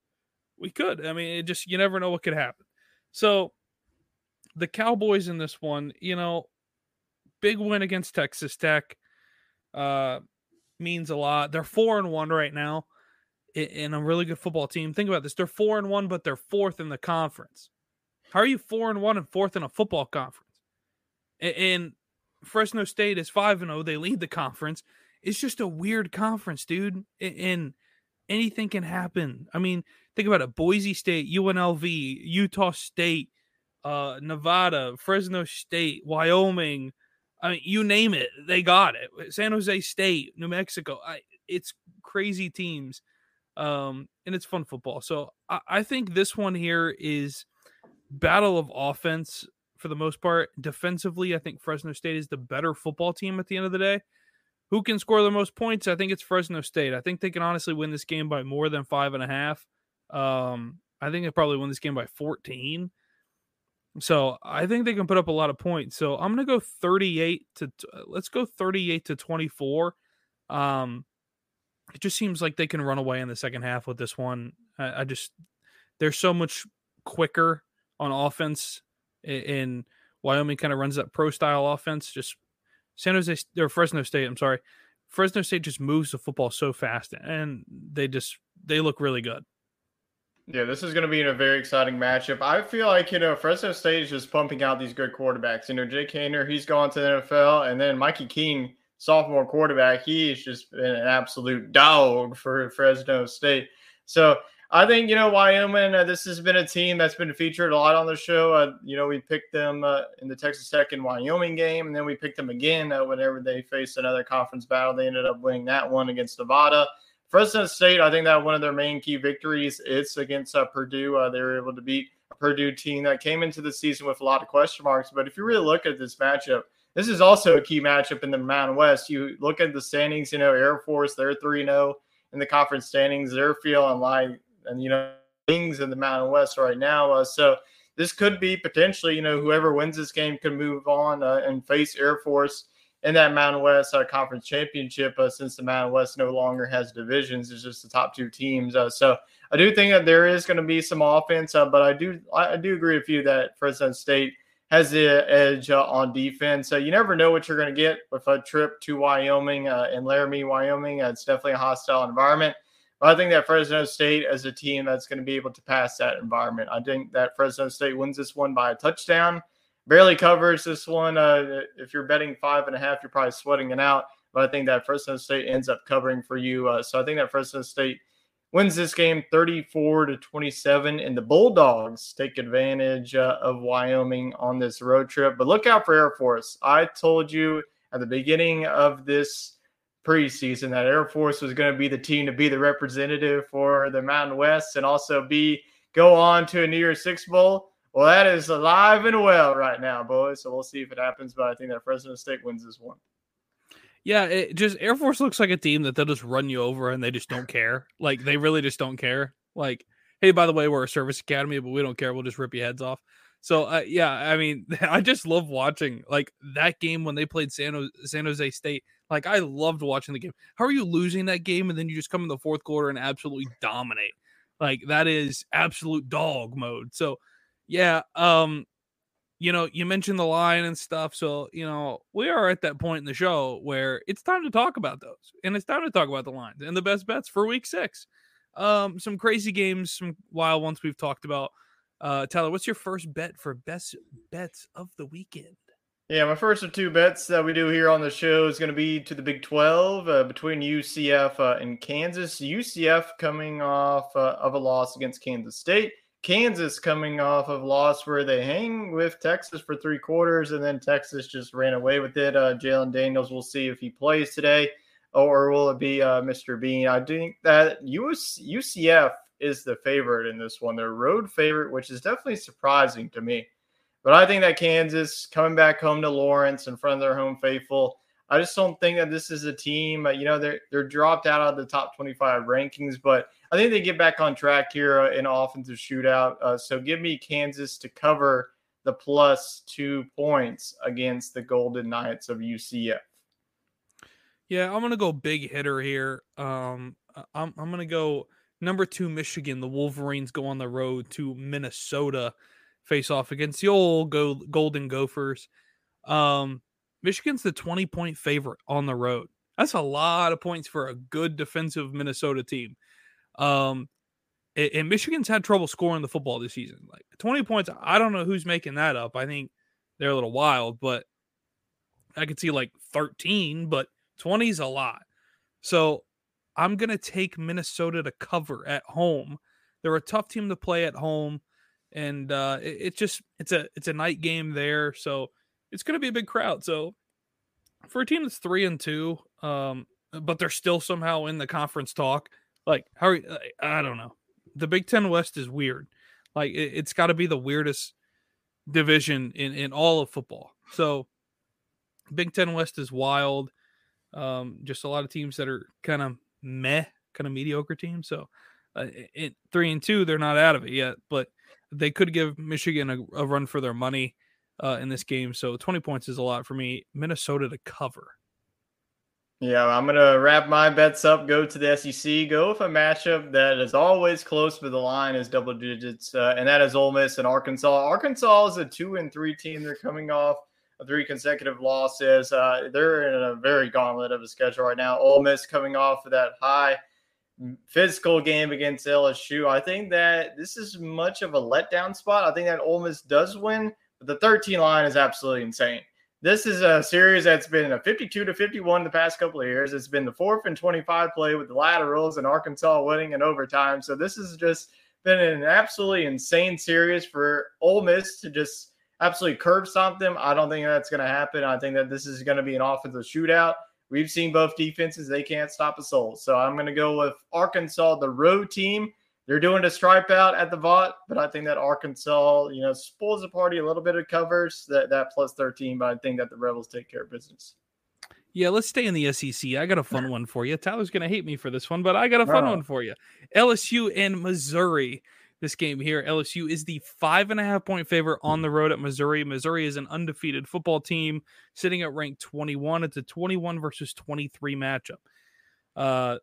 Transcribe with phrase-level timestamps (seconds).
[0.58, 1.06] We could.
[1.06, 2.65] I mean, it just, you never know what could happen.
[3.12, 3.54] So
[4.56, 6.45] the Cowboys in this one, you know,
[7.41, 8.97] big win against Texas Tech
[9.73, 10.19] uh,
[10.80, 11.52] means a lot.
[11.52, 12.86] They're four and one right now
[13.56, 14.93] in a really good football team.
[14.93, 15.34] Think about this.
[15.34, 17.69] They're four and one, but they're fourth in the conference.
[18.32, 20.52] How are you four and one and fourth in a football conference?
[21.51, 21.93] And
[22.43, 23.84] Fresno State is 5 and 0.
[23.84, 24.84] They lead the conference.
[25.21, 27.03] It's just a weird conference, dude.
[27.21, 27.73] And
[28.29, 29.47] anything can happen.
[29.53, 29.84] I mean,
[30.15, 30.56] think about it.
[30.56, 33.29] Boise State, UNLV, Utah State,
[33.84, 36.93] uh, Nevada, Fresno State, Wyoming.
[37.41, 39.34] I mean, you name it, they got it.
[39.34, 40.99] San Jose State, New Mexico.
[41.06, 43.01] I, it's crazy teams.
[43.56, 45.01] Um, and it's fun football.
[45.01, 47.45] So I, I think this one here is
[48.10, 49.45] battle of offense
[49.84, 50.50] for the most part.
[50.60, 53.78] Defensively, I think Fresno State is the better football team at the end of the
[53.78, 54.00] day.
[54.72, 55.89] Who can score the most points?
[55.89, 56.93] I think it's Fresno State.
[56.93, 59.67] I think they can honestly win this game by more than five and a half.
[60.10, 62.91] Um, I think they probably win this game by 14.
[64.00, 65.98] So I think they can put up a lot of points.
[65.98, 67.71] So I'm gonna go 38 to
[68.08, 69.96] let's go 38 to 24.
[70.50, 71.04] Um,
[71.94, 74.54] it just seems like they can run away in the second half with this one.
[74.79, 75.34] I, I just
[76.00, 76.65] they're so much
[77.04, 77.63] quicker
[78.00, 78.81] on offense
[79.24, 79.86] in
[80.21, 82.12] Wyoming kind of runs that pro style offense.
[82.12, 82.36] Just
[82.96, 84.60] San Jose or Fresno State, I'm sorry.
[85.08, 89.46] Fresno State just moves the football so fast and they just they look really good.
[90.48, 92.42] Yeah, this is going to be a very exciting matchup.
[92.42, 95.69] I feel like, you know, Fresno State is just pumping out these good quarterbacks.
[95.69, 100.04] You know, Jake Haener, he's gone to the NFL, and then Mikey Keene, sophomore quarterback,
[100.04, 103.69] he's just been an absolute dog for Fresno State.
[104.06, 104.36] So
[104.71, 105.93] I think you know Wyoming.
[105.93, 108.53] Uh, this has been a team that's been featured a lot on the show.
[108.53, 111.95] Uh, you know, we picked them uh, in the Texas Tech and Wyoming game, and
[111.95, 114.95] then we picked them again uh, whenever they faced another conference battle.
[114.95, 116.87] They ended up winning that one against Nevada.
[117.33, 121.15] Fresno State, I think that one of their main key victories is against uh, Purdue.
[121.15, 124.21] Uh, they were able to beat a Purdue team that came into the season with
[124.21, 125.09] a lot of question marks.
[125.13, 126.61] But if you really look at this matchup,
[126.93, 129.09] this is also a key matchup in the Mountain West.
[129.09, 130.31] You look at the standings.
[130.31, 132.01] You know, Air Force they're three zero oh
[132.33, 133.31] in the conference standings.
[133.31, 135.13] They're feeling like and you know
[135.47, 137.11] things in the Mountain West right now.
[137.11, 137.57] Uh, so
[137.95, 141.65] this could be potentially, you know, whoever wins this game could move on uh, and
[141.65, 142.65] face Air Force
[143.03, 145.17] in that Mountain West uh, Conference Championship.
[145.19, 148.75] Uh, since the Mountain West no longer has divisions, it's just the top two teams.
[148.75, 149.17] Uh, so
[149.51, 152.19] I do think that there is going to be some offense, uh, but I do
[152.33, 154.33] I, do agree with you that Fresno State
[154.71, 156.67] has the edge on defense.
[156.67, 160.03] So you never know what you're going to get with a trip to Wyoming and
[160.03, 160.99] Laramie, Wyoming.
[161.01, 162.55] it's definitely a hostile environment.
[163.04, 165.97] I think that Fresno State as a team that's going to be able to pass
[165.97, 166.69] that environment.
[166.71, 169.41] I think that Fresno State wins this one by a touchdown.
[169.87, 171.17] Barely covers this one.
[171.17, 174.06] Uh, if you're betting five and a half, you're probably sweating it out.
[174.33, 176.69] But I think that Fresno State ends up covering for you.
[176.69, 177.99] Uh, so I think that Fresno State
[178.54, 184.60] wins this game 34 to 27 and the bulldogs take advantage uh, of wyoming on
[184.60, 188.67] this road trip but look out for air force i told you at the beginning
[188.67, 189.52] of this
[190.06, 193.89] preseason that Air Force was going to be the team to be the representative for
[193.89, 195.62] the Mountain West and also be
[195.93, 197.69] go on to a New Year's Six Bowl.
[197.93, 200.41] Well, that is alive and well right now, boys.
[200.41, 201.33] So we'll see if it happens.
[201.33, 202.97] But I think that Fresno State wins this one.
[204.04, 206.89] Yeah, it just Air Force looks like a team that they'll just run you over
[206.89, 207.87] and they just don't care.
[207.99, 209.33] Like they really just don't care.
[209.56, 209.85] Like,
[210.19, 212.13] hey, by the way, we're a service academy, but we don't care.
[212.13, 212.99] We'll just rip your heads off.
[213.39, 217.51] So uh, yeah, I mean, I just love watching like that game when they played
[217.51, 218.83] San Jose, San Jose State.
[219.13, 220.33] Like I loved watching the game.
[220.55, 222.89] How are you losing that game and then you just come in the fourth quarter
[222.89, 224.13] and absolutely dominate?
[224.59, 226.93] Like that is absolute dog mode.
[226.93, 227.17] So
[227.67, 228.65] yeah, um,
[229.39, 231.13] you know, you mentioned the line and stuff.
[231.13, 234.49] So, you know, we are at that point in the show where it's time to
[234.49, 235.31] talk about those.
[235.43, 238.07] And it's time to talk about the lines and the best bets for week six.
[238.55, 241.51] Um, some crazy games, some wild ones we've talked about.
[241.99, 243.95] Uh, Tyler, what's your first bet for best
[244.31, 245.57] bets of the weekend?
[246.13, 248.69] Yeah, my first of two bets that we do here on the show is going
[248.69, 252.39] to be to the Big 12 uh, between UCF uh, and Kansas.
[252.39, 255.91] UCF coming off uh, of a loss against Kansas State.
[256.21, 260.79] Kansas coming off of loss where they hang with Texas for three quarters, and then
[260.79, 262.35] Texas just ran away with it.
[262.35, 264.69] Uh, Jalon Daniels, we'll see if he plays today,
[265.15, 266.61] or will it be uh, Mr.
[266.61, 266.87] Bean?
[266.87, 270.75] I think that US, UCF is the favorite in this one.
[270.75, 273.47] They're road favorite, which is definitely surprising to me.
[274.04, 277.37] But I think that Kansas coming back home to Lawrence in front of their home
[277.41, 277.99] faithful,
[278.29, 280.06] I just don't think that this is a team.
[280.06, 283.71] Uh, you know, they're they're dropped out of the top 25 rankings, but I think
[283.71, 286.35] they get back on track here uh, in offensive shootout.
[286.41, 288.51] Uh, so give me Kansas to cover
[288.83, 292.99] the plus two points against the Golden Knights of UCF.
[294.49, 296.23] Yeah, I'm gonna go big hitter here.
[296.37, 296.95] Um,
[297.33, 298.27] I'm I'm gonna go
[298.63, 299.60] Number two, Michigan.
[299.60, 302.33] The Wolverines go on the road to Minnesota,
[302.84, 305.50] face off against the old Golden Gophers.
[306.06, 306.62] Um,
[307.02, 309.27] Michigan's the 20 point favorite on the road.
[309.58, 312.75] That's a lot of points for a good defensive Minnesota team.
[313.38, 313.90] Um,
[314.56, 316.88] and Michigan's had trouble scoring the football this season.
[316.92, 319.15] Like 20 points, I don't know who's making that up.
[319.15, 319.52] I think
[319.98, 321.06] they're a little wild, but
[322.15, 323.88] I could see like 13, but
[324.19, 325.02] 20 is a lot.
[325.62, 326.04] So
[326.56, 329.38] I'm going to take Minnesota to cover at home.
[329.81, 331.42] They're a tough team to play at home,
[331.94, 335.27] and uh, it, it's just it's a it's a night game there, so
[335.71, 336.63] it's going to be a big crowd.
[336.63, 336.94] So
[337.87, 341.94] for a team that's three and two, um, but they're still somehow in the conference
[341.94, 342.29] talk,
[342.65, 343.19] like how are,
[343.62, 344.15] I don't know.
[344.56, 345.87] The Big Ten West is weird.
[346.35, 347.94] Like it, it's got to be the weirdest
[348.69, 350.52] division in in all of football.
[350.71, 351.08] So
[352.13, 353.52] Big Ten West is wild.
[354.13, 358.08] Um, just a lot of teams that are kind of meh kind of mediocre teams.
[358.08, 358.29] So
[358.75, 361.27] uh, it, three and two, they're not out of it yet, but
[361.74, 364.15] they could give Michigan a, a run for their money
[364.63, 365.34] uh, in this game.
[365.34, 366.86] So 20 points is a lot for me.
[366.94, 368.12] Minnesota to cover.
[369.40, 371.28] Yeah, I'm gonna wrap my bets up.
[371.28, 372.30] Go to the SEC.
[372.30, 376.36] Go with a matchup that is always close, but the line is double digits, uh,
[376.38, 377.86] and that is Ole Miss and Arkansas.
[377.86, 379.62] Arkansas is a two and three team.
[379.62, 380.38] They're coming off
[380.88, 382.32] three consecutive losses.
[382.32, 384.98] Uh, they're in a very gauntlet of a schedule right now.
[384.98, 386.78] Ole Miss coming off of that high
[387.65, 389.48] physical game against LSU.
[389.48, 392.23] I think that this is much of a letdown spot.
[392.23, 395.81] I think that Ole Miss does win, but the 13 line is absolutely insane.
[396.21, 399.73] this is a series that's been a 52 to 51 the past couple of years.
[399.73, 403.81] It's been the fourth and 25 play with the laterals and Arkansas winning in overtime.
[403.81, 404.69] So this has just
[405.04, 408.71] been an absolutely insane series for Ole Miss to just
[409.02, 409.67] absolutely curb
[410.00, 410.15] them.
[410.17, 411.44] I don't think that's going to happen.
[411.44, 413.56] I think that this is going to be an offensive shootout.
[413.94, 416.15] We've seen both defenses; they can't stop a soul.
[416.15, 418.91] So I'm going to go with Arkansas, the road team.
[419.27, 422.73] They're doing a stripe out at the Vaught, but I think that Arkansas, you know,
[422.73, 426.17] spoils the party a little bit of covers that that plus 13, but I think
[426.17, 427.54] that the Rebels take care of business.
[428.33, 429.54] Yeah, let's stay in the SEC.
[429.54, 430.58] I got a fun one for you.
[430.58, 432.81] Tyler's going to hate me for this one, but I got a fun one for
[432.81, 432.96] you.
[433.35, 435.04] LSU and Missouri.
[435.44, 438.71] This game here, LSU is the five and a half point favorite on the road
[438.71, 439.25] at Missouri.
[439.25, 441.21] Missouri is an undefeated football team
[441.54, 442.85] sitting at rank 21.
[442.85, 445.02] It's a 21 versus 23 matchup.
[445.75, 446.19] Uh,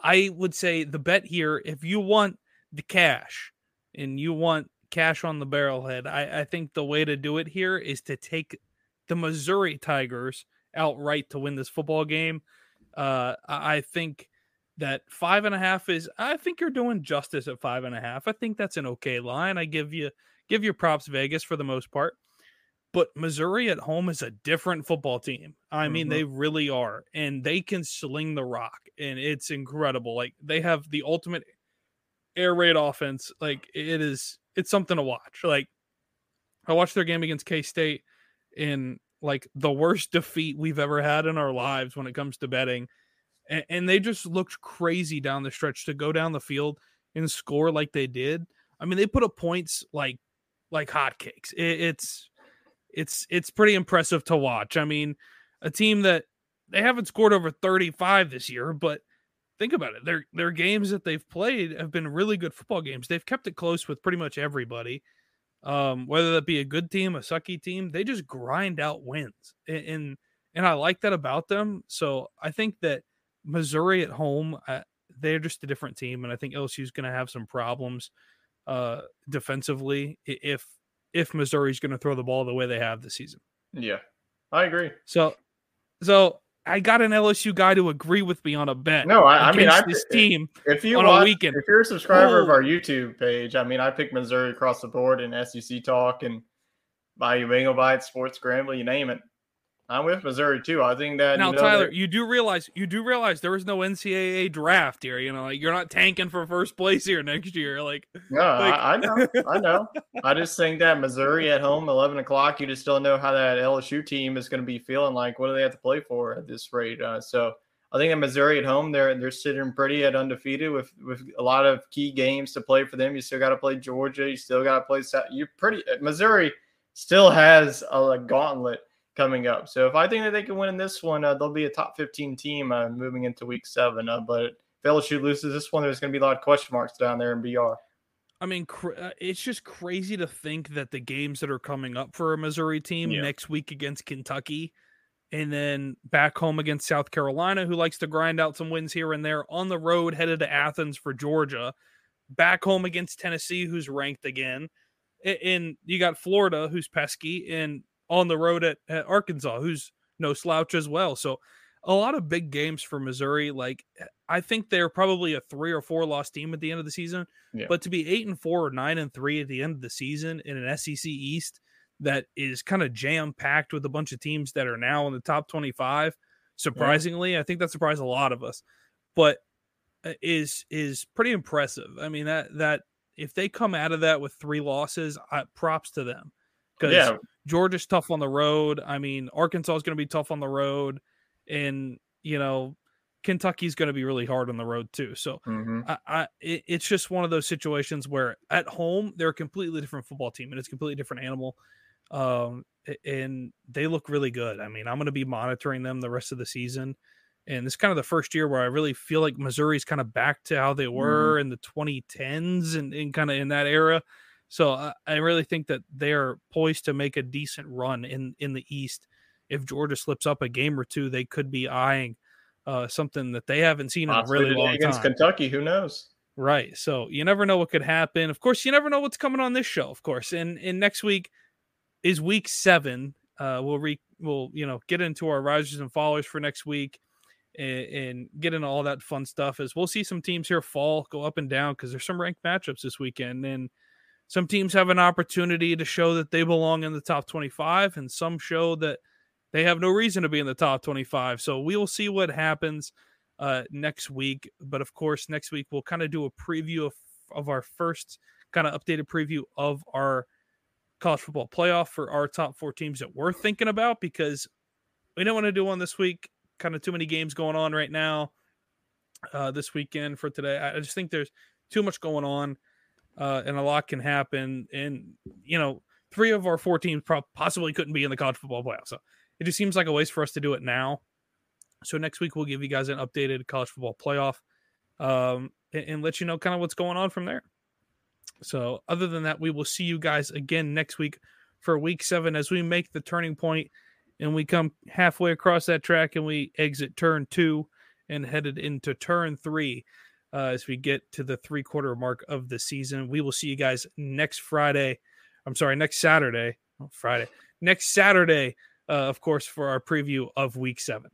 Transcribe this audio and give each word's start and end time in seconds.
I 0.00 0.30
would 0.32 0.54
say 0.54 0.84
the 0.84 0.98
bet 0.98 1.26
here, 1.26 1.60
if 1.66 1.84
you 1.84 2.00
want 2.00 2.38
the 2.72 2.80
cash 2.80 3.52
and 3.94 4.18
you 4.18 4.32
want 4.32 4.70
cash 4.90 5.22
on 5.22 5.38
the 5.38 5.46
barrelhead, 5.46 6.06
I, 6.06 6.40
I 6.40 6.44
think 6.44 6.72
the 6.72 6.82
way 6.82 7.04
to 7.04 7.14
do 7.14 7.36
it 7.36 7.48
here 7.48 7.76
is 7.76 8.00
to 8.04 8.16
take 8.16 8.58
the 9.08 9.16
Missouri 9.16 9.76
Tigers 9.76 10.46
outright 10.74 11.28
to 11.28 11.38
win 11.38 11.56
this 11.56 11.68
football 11.68 12.06
game. 12.06 12.40
Uh, 12.96 13.34
I 13.46 13.82
think 13.82 14.30
that 14.78 15.02
five 15.08 15.44
and 15.44 15.54
a 15.54 15.58
half 15.58 15.88
is. 15.88 16.08
I 16.18 16.36
think 16.36 16.60
you're 16.60 16.70
doing 16.70 17.02
justice 17.02 17.48
at 17.48 17.60
five 17.60 17.84
and 17.84 17.94
a 17.94 18.00
half. 18.00 18.28
I 18.28 18.32
think 18.32 18.56
that's 18.56 18.76
an 18.76 18.86
okay 18.86 19.20
line. 19.20 19.58
I 19.58 19.64
give 19.64 19.92
you 19.92 20.10
give 20.48 20.64
your 20.64 20.74
props 20.74 21.06
Vegas 21.06 21.42
for 21.42 21.56
the 21.56 21.64
most 21.64 21.90
part. 21.90 22.14
But 22.92 23.08
Missouri 23.14 23.68
at 23.68 23.78
home 23.78 24.08
is 24.08 24.22
a 24.22 24.30
different 24.30 24.86
football 24.86 25.18
team. 25.18 25.54
I 25.70 25.88
mean, 25.88 26.06
mm-hmm. 26.06 26.10
they 26.10 26.24
really 26.24 26.70
are. 26.70 27.04
And 27.12 27.44
they 27.44 27.60
can 27.60 27.84
sling 27.84 28.34
the 28.34 28.44
rock. 28.44 28.78
And 28.98 29.18
it's 29.18 29.50
incredible. 29.50 30.16
Like 30.16 30.32
they 30.42 30.62
have 30.62 30.88
the 30.88 31.02
ultimate 31.04 31.44
air 32.36 32.54
raid 32.54 32.76
offense. 32.76 33.32
Like 33.40 33.66
it 33.74 34.00
is 34.00 34.38
it's 34.54 34.70
something 34.70 34.96
to 34.96 35.02
watch. 35.02 35.40
Like 35.44 35.68
I 36.66 36.72
watched 36.72 36.94
their 36.94 37.04
game 37.04 37.22
against 37.22 37.46
K 37.46 37.62
State 37.62 38.02
in 38.56 38.98
like 39.20 39.46
the 39.54 39.72
worst 39.72 40.12
defeat 40.12 40.58
we've 40.58 40.78
ever 40.78 41.02
had 41.02 41.26
in 41.26 41.38
our 41.38 41.52
lives 41.52 41.96
when 41.96 42.06
it 42.06 42.14
comes 42.14 42.38
to 42.38 42.48
betting. 42.48 42.88
And, 43.48 43.64
and 43.68 43.88
they 43.88 43.98
just 43.98 44.26
looked 44.26 44.60
crazy 44.60 45.20
down 45.20 45.42
the 45.42 45.50
stretch 45.50 45.86
to 45.86 45.94
go 45.94 46.12
down 46.12 46.32
the 46.32 46.40
field 46.40 46.78
and 47.14 47.30
score 47.30 47.70
like 47.70 47.92
they 47.92 48.06
did. 48.06 48.44
I 48.78 48.84
mean, 48.84 48.98
they 48.98 49.06
put 49.06 49.24
up 49.24 49.36
points 49.36 49.84
like 49.92 50.18
like 50.70 50.90
hotcakes. 50.90 51.52
It, 51.56 51.80
it's 51.80 52.28
it's 52.92 53.26
it's 53.30 53.50
pretty 53.50 53.74
impressive 53.74 54.24
to 54.24 54.36
watch. 54.36 54.76
I 54.76 54.84
mean, 54.84 55.16
a 55.62 55.70
team 55.70 56.02
that 56.02 56.24
they 56.68 56.82
haven't 56.82 57.06
scored 57.06 57.32
over 57.32 57.50
35 57.50 58.30
this 58.30 58.50
year, 58.50 58.72
but 58.72 59.00
think 59.58 59.72
about 59.72 59.94
it. 59.94 60.04
Their 60.04 60.26
their 60.32 60.50
games 60.50 60.90
that 60.90 61.04
they've 61.04 61.26
played 61.28 61.78
have 61.78 61.90
been 61.90 62.08
really 62.08 62.36
good 62.36 62.54
football 62.54 62.82
games. 62.82 63.08
They've 63.08 63.24
kept 63.24 63.46
it 63.46 63.56
close 63.56 63.88
with 63.88 64.02
pretty 64.02 64.18
much 64.18 64.38
everybody. 64.38 65.02
Um, 65.62 66.06
whether 66.06 66.34
that 66.34 66.46
be 66.46 66.60
a 66.60 66.64
good 66.64 66.90
team, 66.90 67.16
a 67.16 67.20
sucky 67.20 67.60
team, 67.60 67.90
they 67.90 68.04
just 68.04 68.26
grind 68.26 68.80
out 68.80 69.04
wins. 69.04 69.54
And 69.68 69.84
and, 69.86 70.16
and 70.54 70.66
I 70.66 70.74
like 70.74 71.00
that 71.00 71.12
about 71.12 71.48
them. 71.48 71.82
So 71.88 72.28
I 72.42 72.50
think 72.50 72.76
that 72.82 73.02
Missouri 73.46 74.02
at 74.02 74.10
home, 74.10 74.58
uh, 74.68 74.80
they're 75.18 75.38
just 75.38 75.62
a 75.62 75.66
different 75.66 75.96
team, 75.96 76.24
and 76.24 76.32
I 76.32 76.36
think 76.36 76.54
LSU 76.54 76.82
is 76.82 76.90
going 76.90 77.04
to 77.04 77.10
have 77.10 77.30
some 77.30 77.46
problems 77.46 78.10
uh, 78.66 79.02
defensively 79.28 80.18
if 80.26 80.66
if 81.12 81.32
Missouri's 81.32 81.80
going 81.80 81.92
to 81.92 81.98
throw 81.98 82.14
the 82.14 82.22
ball 82.22 82.44
the 82.44 82.52
way 82.52 82.66
they 82.66 82.78
have 82.78 83.00
this 83.00 83.14
season. 83.14 83.40
Yeah, 83.72 83.98
I 84.52 84.64
agree. 84.64 84.90
So, 85.06 85.34
so 86.02 86.40
I 86.66 86.80
got 86.80 87.00
an 87.00 87.12
LSU 87.12 87.54
guy 87.54 87.74
to 87.74 87.88
agree 87.88 88.22
with 88.22 88.44
me 88.44 88.54
on 88.54 88.68
a 88.68 88.74
bet. 88.74 89.06
No, 89.06 89.24
I, 89.24 89.48
I 89.48 89.56
mean, 89.56 89.68
I 89.68 89.82
this 89.86 90.04
team. 90.10 90.48
If 90.66 90.84
you 90.84 90.98
on 90.98 91.06
watch, 91.06 91.22
a 91.22 91.24
weekend, 91.24 91.56
if 91.56 91.64
you're 91.66 91.80
a 91.80 91.84
subscriber 91.84 92.40
oh. 92.40 92.42
of 92.42 92.50
our 92.50 92.62
YouTube 92.62 93.18
page, 93.18 93.54
I 93.54 93.64
mean, 93.64 93.80
I 93.80 93.90
pick 93.90 94.12
Missouri 94.12 94.50
across 94.50 94.80
the 94.80 94.88
board 94.88 95.20
in 95.20 95.32
SEC 95.46 95.84
talk 95.84 96.22
and 96.22 96.42
Bayou 97.16 97.48
Bengal 97.48 97.74
Bites, 97.74 98.06
Sports 98.06 98.36
Scramble, 98.36 98.74
you 98.74 98.84
name 98.84 99.08
it. 99.10 99.20
I'm 99.88 100.04
with 100.04 100.24
Missouri 100.24 100.60
too. 100.60 100.82
I 100.82 100.96
think 100.96 101.18
that 101.18 101.38
now, 101.38 101.50
you 101.50 101.56
know, 101.56 101.62
Tyler, 101.62 101.90
you 101.92 102.08
do 102.08 102.26
realize 102.26 102.68
you 102.74 102.88
do 102.88 103.04
realize 103.04 103.40
there 103.40 103.54
is 103.54 103.64
no 103.64 103.78
NCAA 103.78 104.50
draft 104.50 105.04
here. 105.04 105.20
You 105.20 105.32
know, 105.32 105.44
like 105.44 105.60
you're 105.60 105.72
not 105.72 105.90
tanking 105.90 106.28
for 106.28 106.44
first 106.44 106.76
place 106.76 107.04
here 107.04 107.22
next 107.22 107.54
year. 107.54 107.80
Like, 107.80 108.08
no, 108.28 108.40
like... 108.40 108.74
I, 108.74 108.94
I, 108.94 108.96
know, 108.96 109.28
I 109.46 109.58
know. 109.58 109.88
I 110.24 110.34
just 110.34 110.56
think 110.56 110.80
that 110.80 110.98
Missouri 110.98 111.52
at 111.52 111.60
home, 111.60 111.88
eleven 111.88 112.18
o'clock. 112.18 112.60
You 112.60 112.66
just 112.66 112.84
don't 112.84 113.04
know 113.04 113.16
how 113.16 113.30
that 113.32 113.58
LSU 113.58 114.04
team 114.04 114.36
is 114.36 114.48
going 114.48 114.60
to 114.60 114.66
be 114.66 114.80
feeling. 114.80 115.14
Like, 115.14 115.38
what 115.38 115.48
do 115.48 115.54
they 115.54 115.62
have 115.62 115.72
to 115.72 115.78
play 115.78 116.00
for 116.00 116.36
at 116.36 116.48
this 116.48 116.72
rate? 116.72 117.00
Uh, 117.00 117.20
so, 117.20 117.52
I 117.92 117.98
think 117.98 118.10
that 118.10 118.16
Missouri 118.16 118.58
at 118.58 118.64
home, 118.64 118.90
they're 118.90 119.16
they're 119.16 119.30
sitting 119.30 119.72
pretty 119.72 120.04
at 120.04 120.16
undefeated 120.16 120.72
with 120.72 120.90
with 121.00 121.22
a 121.38 121.42
lot 121.42 121.64
of 121.64 121.88
key 121.90 122.10
games 122.10 122.52
to 122.54 122.60
play 122.60 122.84
for 122.84 122.96
them. 122.96 123.14
You 123.14 123.20
still 123.20 123.38
got 123.38 123.50
to 123.50 123.56
play 123.56 123.76
Georgia. 123.76 124.28
You 124.28 124.36
still 124.36 124.64
got 124.64 124.80
to 124.80 124.84
play. 124.84 125.02
You're 125.30 125.50
pretty 125.56 125.84
Missouri 126.00 126.52
still 126.94 127.30
has 127.30 127.84
a, 127.92 128.02
a 128.02 128.18
gauntlet 128.18 128.80
coming 129.16 129.46
up. 129.46 129.68
So 129.68 129.86
if 129.86 129.94
I 129.94 130.06
think 130.06 130.24
that 130.24 130.32
they 130.32 130.42
can 130.42 130.56
win 130.56 130.68
in 130.68 130.76
this 130.76 131.02
one, 131.02 131.24
uh, 131.24 131.34
they'll 131.34 131.52
be 131.52 131.64
a 131.64 131.70
top 131.70 131.96
15 131.96 132.36
team 132.36 132.72
uh, 132.72 132.88
moving 132.88 133.24
into 133.24 133.46
week 133.46 133.66
seven. 133.66 134.08
Uh, 134.08 134.20
but 134.20 134.44
if 134.44 134.52
LSU 134.84 135.20
loses 135.20 135.52
this 135.52 135.72
one, 135.72 135.82
there's 135.82 136.00
going 136.00 136.12
to 136.12 136.18
be 136.18 136.22
a 136.22 136.26
lot 136.26 136.36
of 136.36 136.42
question 136.42 136.74
marks 136.74 136.98
down 136.98 137.18
there 137.18 137.32
in 137.32 137.40
BR. 137.40 137.74
I 138.40 138.46
mean, 138.46 138.66
cr- 138.66 138.98
uh, 138.98 139.10
it's 139.18 139.40
just 139.40 139.64
crazy 139.64 140.16
to 140.18 140.26
think 140.26 140.68
that 140.74 140.90
the 140.90 141.00
games 141.00 141.40
that 141.40 141.50
are 141.50 141.58
coming 141.58 141.96
up 141.96 142.14
for 142.14 142.34
a 142.34 142.38
Missouri 142.38 142.80
team 142.80 143.10
yeah. 143.10 143.22
next 143.22 143.48
week 143.48 143.70
against 143.70 144.04
Kentucky, 144.04 144.72
and 145.32 145.50
then 145.52 145.96
back 146.04 146.36
home 146.36 146.58
against 146.58 146.86
South 146.86 147.10
Carolina, 147.10 147.64
who 147.64 147.74
likes 147.74 147.98
to 147.98 148.06
grind 148.06 148.38
out 148.38 148.56
some 148.56 148.68
wins 148.68 148.92
here 148.92 149.12
and 149.14 149.24
there, 149.24 149.50
on 149.50 149.68
the 149.68 149.78
road 149.78 150.14
headed 150.14 150.40
to 150.40 150.52
Athens 150.52 150.98
for 150.98 151.14
Georgia, 151.14 151.72
back 152.28 152.62
home 152.62 152.84
against 152.84 153.18
Tennessee, 153.18 153.64
who's 153.64 153.88
ranked 153.88 154.26
again, 154.26 154.68
and 155.24 155.78
you 155.86 155.98
got 155.98 156.18
Florida, 156.18 156.68
who's 156.68 156.88
pesky, 156.88 157.48
and 157.50 157.82
on 158.08 158.28
the 158.28 158.38
road 158.38 158.64
at, 158.64 158.78
at 158.88 159.06
Arkansas, 159.06 159.60
who's 159.60 159.92
no 160.18 160.34
slouch 160.34 160.74
as 160.74 160.88
well. 160.88 161.16
So 161.16 161.38
a 161.84 161.94
lot 161.94 162.14
of 162.14 162.28
big 162.28 162.50
games 162.50 162.82
for 162.82 162.98
Missouri. 162.98 163.50
Like 163.50 163.84
I 164.28 164.40
think 164.40 164.68
they're 164.68 164.88
probably 164.88 165.34
a 165.34 165.40
three 165.48 165.72
or 165.72 165.80
four 165.80 166.04
loss 166.04 166.30
team 166.30 166.52
at 166.52 166.60
the 166.60 166.70
end 166.70 166.80
of 166.80 166.86
the 166.86 166.92
season. 166.92 167.26
Yeah. 167.54 167.66
But 167.68 167.82
to 167.82 167.90
be 167.90 168.08
eight 168.08 168.26
and 168.26 168.38
four 168.38 168.66
or 168.66 168.70
nine 168.70 168.98
and 168.98 169.12
three 169.12 169.40
at 169.40 169.48
the 169.48 169.62
end 169.62 169.74
of 169.74 169.80
the 169.80 169.90
season 169.90 170.42
in 170.44 170.56
an 170.56 170.76
SEC 170.76 171.06
East 171.06 171.60
that 172.00 172.26
is 172.36 172.62
kind 172.62 172.82
of 172.82 172.92
jam 172.92 173.32
packed 173.32 173.72
with 173.72 173.84
a 173.84 173.88
bunch 173.88 174.12
of 174.12 174.20
teams 174.20 174.52
that 174.52 174.66
are 174.66 174.76
now 174.76 175.06
in 175.06 175.12
the 175.12 175.20
top 175.20 175.48
twenty 175.48 175.72
five. 175.72 176.16
Surprisingly, 176.56 177.32
yeah. 177.32 177.40
I 177.40 177.42
think 177.42 177.60
that 177.60 177.70
surprised 177.70 178.00
a 178.00 178.06
lot 178.06 178.32
of 178.32 178.42
us, 178.42 178.62
but 179.14 179.38
uh, 180.04 180.12
is 180.22 180.64
is 180.70 181.06
pretty 181.14 181.32
impressive. 181.32 181.90
I 182.00 182.08
mean 182.08 182.26
that 182.26 182.48
that 182.56 182.82
if 183.16 183.32
they 183.32 183.48
come 183.48 183.74
out 183.74 183.92
of 183.92 184.00
that 184.00 184.20
with 184.20 184.34
three 184.34 184.60
losses, 184.60 185.18
uh, 185.30 185.44
props 185.54 185.92
to 185.92 186.04
them 186.04 186.32
because 186.78 186.94
yeah. 186.94 187.16
Georgia's 187.46 187.86
tough 187.86 188.10
on 188.10 188.20
the 188.20 188.28
road. 188.28 188.80
I 188.84 188.98
mean, 188.98 189.28
Arkansas 189.32 189.76
is 189.76 189.82
going 189.82 189.96
to 189.96 190.00
be 190.00 190.06
tough 190.06 190.30
on 190.30 190.40
the 190.40 190.48
road, 190.48 191.00
and 191.48 191.98
you 192.22 192.38
know, 192.38 192.76
Kentucky's 193.26 193.74
going 193.74 193.88
to 193.88 193.92
be 193.92 194.04
really 194.04 194.24
hard 194.24 194.48
on 194.48 194.56
the 194.56 194.64
road 194.64 194.88
too. 194.92 195.14
So, 195.16 195.40
mm-hmm. 195.46 195.80
I, 195.88 195.98
I 196.06 196.26
it, 196.40 196.62
it's 196.66 196.86
just 196.86 197.10
one 197.10 197.24
of 197.24 197.30
those 197.30 197.48
situations 197.48 198.06
where 198.06 198.36
at 198.50 198.68
home 198.68 199.14
they're 199.16 199.30
a 199.30 199.34
completely 199.34 199.80
different 199.80 200.06
football 200.06 200.30
team 200.30 200.52
and 200.52 200.58
it's 200.58 200.68
a 200.68 200.70
completely 200.70 200.94
different 200.94 201.24
animal. 201.24 201.56
Um, 202.12 202.64
and 203.04 203.52
they 203.68 203.88
look 203.88 204.08
really 204.08 204.30
good. 204.30 204.60
I 204.60 204.68
mean, 204.68 204.86
I'm 204.86 204.96
going 204.96 205.06
to 205.06 205.12
be 205.12 205.24
monitoring 205.24 205.82
them 205.82 206.00
the 206.00 206.08
rest 206.08 206.30
of 206.30 206.38
the 206.38 206.46
season. 206.46 206.94
And 207.48 207.66
this 207.66 207.72
is 207.72 207.76
kind 207.76 207.90
of 207.90 207.96
the 207.96 208.04
first 208.04 208.32
year 208.32 208.46
where 208.46 208.60
I 208.60 208.66
really 208.66 208.92
feel 208.92 209.22
like 209.22 209.38
Missouri's 209.38 209.84
kind 209.84 210.00
of 210.00 210.14
back 210.14 210.44
to 210.44 210.56
how 210.56 210.74
they 210.74 210.84
mm-hmm. 210.84 210.94
were 210.94 211.34
mm-hmm. 211.34 211.40
in 211.40 211.48
the 211.48 211.56
2010s 211.56 212.76
and, 212.76 212.94
and 212.94 213.12
kind 213.12 213.30
of 213.30 213.38
in 213.38 213.48
that 213.48 213.66
era. 213.66 214.02
So 214.48 214.72
uh, 214.72 214.92
I 215.06 215.16
really 215.16 215.44
think 215.44 215.66
that 215.68 215.82
they're 215.94 216.38
poised 216.52 216.84
to 216.86 216.94
make 216.94 217.16
a 217.16 217.22
decent 217.22 217.66
run 217.68 218.04
in 218.04 218.34
in 218.38 218.52
the 218.52 218.64
East. 218.68 219.06
If 219.48 219.64
Georgia 219.64 219.96
slips 219.96 220.26
up 220.26 220.42
a 220.42 220.48
game 220.48 220.78
or 220.78 220.84
two, 220.84 221.08
they 221.08 221.24
could 221.24 221.50
be 221.50 221.68
eyeing 221.68 222.16
uh, 222.66 222.88
something 222.88 223.32
that 223.32 223.46
they 223.46 223.60
haven't 223.60 223.92
seen 223.92 224.08
Possibly 224.08 224.38
in 224.38 224.44
a 224.44 224.48
really 224.48 224.56
long 224.56 224.74
against 224.74 225.02
time. 225.02 225.14
Kentucky, 225.14 225.48
who 225.48 225.62
knows? 225.62 226.08
Right. 226.36 226.76
So 226.76 227.08
you 227.10 227.24
never 227.24 227.46
know 227.46 227.56
what 227.56 227.70
could 227.70 227.82
happen. 227.82 228.28
Of 228.28 228.40
course, 228.40 228.64
you 228.64 228.72
never 228.72 228.90
know 228.90 229.00
what's 229.00 229.16
coming 229.16 229.40
on 229.40 229.52
this 229.52 229.66
show. 229.66 229.90
Of 229.90 230.02
course, 230.02 230.32
and 230.32 230.58
and 230.58 230.78
next 230.78 231.02
week 231.02 231.30
is 232.02 232.20
week 232.20 232.48
seven. 232.48 233.14
Uh, 233.38 233.60
we'll 233.62 233.78
re 233.78 233.98
we'll 234.20 234.50
you 234.52 234.66
know 234.66 234.80
get 234.86 235.00
into 235.00 235.28
our 235.28 235.40
risers 235.40 235.80
and 235.80 235.92
fallers 235.92 236.24
for 236.24 236.40
next 236.40 236.66
week. 236.66 236.98
And, 237.58 237.86
and 237.86 238.28
get 238.38 238.52
into 238.52 238.66
all 238.66 238.82
that 238.82 239.00
fun 239.00 239.24
stuff 239.24 239.60
as 239.60 239.74
we'll 239.74 239.86
see 239.86 240.04
some 240.04 240.20
teams 240.20 240.46
here 240.46 240.60
fall 240.60 241.06
go 241.08 241.22
up 241.22 241.38
and 241.38 241.48
down 241.48 241.72
because 241.72 241.90
there's 241.90 242.04
some 242.04 242.20
ranked 242.20 242.42
matchups 242.42 242.82
this 242.82 242.98
weekend 242.98 243.46
and 243.46 243.70
some 244.28 244.46
teams 244.46 244.72
have 244.72 244.88
an 244.88 244.98
opportunity 244.98 245.76
to 245.76 245.84
show 245.84 246.14
that 246.14 246.30
they 246.30 246.42
belong 246.42 246.82
in 246.82 246.92
the 246.92 247.00
top 247.00 247.26
25 247.26 247.96
and 247.96 248.10
some 248.10 248.38
show 248.38 248.74
that 248.76 248.98
they 249.52 249.64
have 249.64 249.80
no 249.80 249.88
reason 249.88 250.22
to 250.22 250.28
be 250.28 250.40
in 250.40 250.46
the 250.46 250.54
top 250.54 250.82
25. 250.82 251.40
So 251.40 251.60
we 251.60 251.76
will 251.76 251.86
see 251.86 252.08
what 252.08 252.30
happens 252.30 252.92
uh, 253.38 253.62
next 253.70 254.10
week. 254.10 254.50
But 254.60 254.80
of 254.80 254.94
course, 254.94 255.28
next 255.28 255.52
week 255.52 255.68
we'll 255.70 255.82
kind 255.82 256.02
of 256.02 256.10
do 256.10 256.24
a 256.24 256.30
preview 256.30 256.86
of, 256.86 256.94
of 257.34 257.48
our 257.48 257.62
first 257.62 258.18
kind 258.52 258.66
of 258.66 258.80
updated 258.80 259.04
preview 259.04 259.42
of 259.56 259.84
our 259.94 260.26
college 261.00 261.20
football 261.20 261.48
playoff 261.48 261.88
for 261.88 262.10
our 262.10 262.26
top 262.26 262.56
four 262.56 262.72
teams 262.72 262.98
that 263.00 263.14
we're 263.14 263.32
thinking 263.32 263.68
about 263.68 264.00
because 264.00 264.48
we 265.16 265.24
don't 265.24 265.34
want 265.34 265.44
to 265.44 265.52
do 265.52 265.64
one 265.64 265.78
this 265.78 265.98
week. 265.98 266.28
Kind 266.58 266.74
of 266.74 266.82
too 266.82 266.92
many 266.92 267.06
games 267.06 267.34
going 267.34 267.54
on 267.54 267.72
right 267.72 267.90
now 267.90 268.32
uh, 269.32 269.50
this 269.50 269.74
weekend 269.74 270.18
for 270.18 270.30
today. 270.30 270.58
I 270.58 270.80
just 270.80 270.94
think 270.94 271.10
there's 271.10 271.30
too 271.70 271.82
much 271.82 272.00
going 272.00 272.24
on 272.24 272.56
uh, 273.18 273.42
and 273.44 273.56
a 273.56 273.62
lot 273.62 273.88
can 273.88 274.00
happen. 274.00 274.66
And, 274.72 275.14
you 275.44 275.58
know, 275.58 275.82
three 276.12 276.30
of 276.30 276.46
our 276.46 276.58
four 276.58 276.78
teams 276.78 277.02
possibly 277.34 277.72
couldn't 277.72 277.92
be 277.92 278.04
in 278.04 278.10
the 278.10 278.16
college 278.16 278.36
football 278.36 278.64
playoff. 278.64 278.86
So 278.86 278.98
it 279.40 279.44
just 279.44 279.58
seems 279.58 279.76
like 279.76 279.86
a 279.86 279.92
waste 279.92 280.12
for 280.12 280.22
us 280.22 280.32
to 280.32 280.40
do 280.40 280.54
it 280.54 280.62
now. 280.62 281.00
So 281.84 281.98
next 281.98 282.20
week 282.20 282.36
we'll 282.36 282.46
give 282.46 282.62
you 282.62 282.68
guys 282.68 282.88
an 282.88 282.98
updated 282.98 283.46
college 283.46 283.68
football 283.68 283.96
playoff 284.02 284.36
um, 284.98 285.50
and, 285.72 285.84
and 285.84 286.02
let 286.02 286.20
you 286.20 286.26
know 286.26 286.38
kind 286.38 286.54
of 286.54 286.60
what's 286.60 286.74
going 286.74 286.96
on 286.96 287.10
from 287.10 287.26
there. 287.26 287.42
So 288.42 288.82
other 288.88 289.06
than 289.06 289.22
that, 289.24 289.40
we 289.40 289.50
will 289.50 289.64
see 289.64 289.84
you 289.84 289.98
guys 289.98 290.30
again 290.30 290.74
next 290.74 290.98
week 290.98 291.18
for 291.60 291.78
week 291.78 292.02
seven 292.02 292.36
as 292.36 292.50
we 292.50 292.62
make 292.62 292.92
the 292.92 293.00
turning 293.00 293.34
point 293.34 293.70
and 294.20 294.34
we 294.34 294.44
come 294.44 294.72
halfway 294.88 295.32
across 295.32 295.66
that 295.66 295.82
track 295.82 296.16
and 296.16 296.24
we 296.24 296.52
exit 296.58 296.96
turn 296.96 297.26
two 297.30 297.66
and 298.08 298.24
headed 298.24 298.58
into 298.58 298.94
turn 298.94 299.36
three 299.36 299.84
uh, 300.32 300.50
as 300.52 300.66
we 300.66 300.76
get 300.76 301.10
to 301.12 301.24
the 301.24 301.36
three 301.38 301.62
quarter 301.62 301.94
mark 301.94 302.24
of 302.28 302.48
the 302.48 302.58
season. 302.58 303.08
We 303.08 303.20
will 303.20 303.32
see 303.32 303.48
you 303.48 303.56
guys 303.56 303.86
next 303.96 304.40
Friday. 304.40 304.98
I'm 305.46 305.54
sorry, 305.54 305.76
next 305.76 306.00
Saturday. 306.00 306.56
Oh, 306.80 306.90
Friday. 306.92 307.28
Next 307.60 307.94
Saturday, 307.94 308.56
uh, 308.88 308.92
of 308.92 309.20
course, 309.20 309.46
for 309.46 309.68
our 309.68 309.80
preview 309.80 310.28
of 310.36 310.56
week 310.56 310.80
seven. 310.80 311.10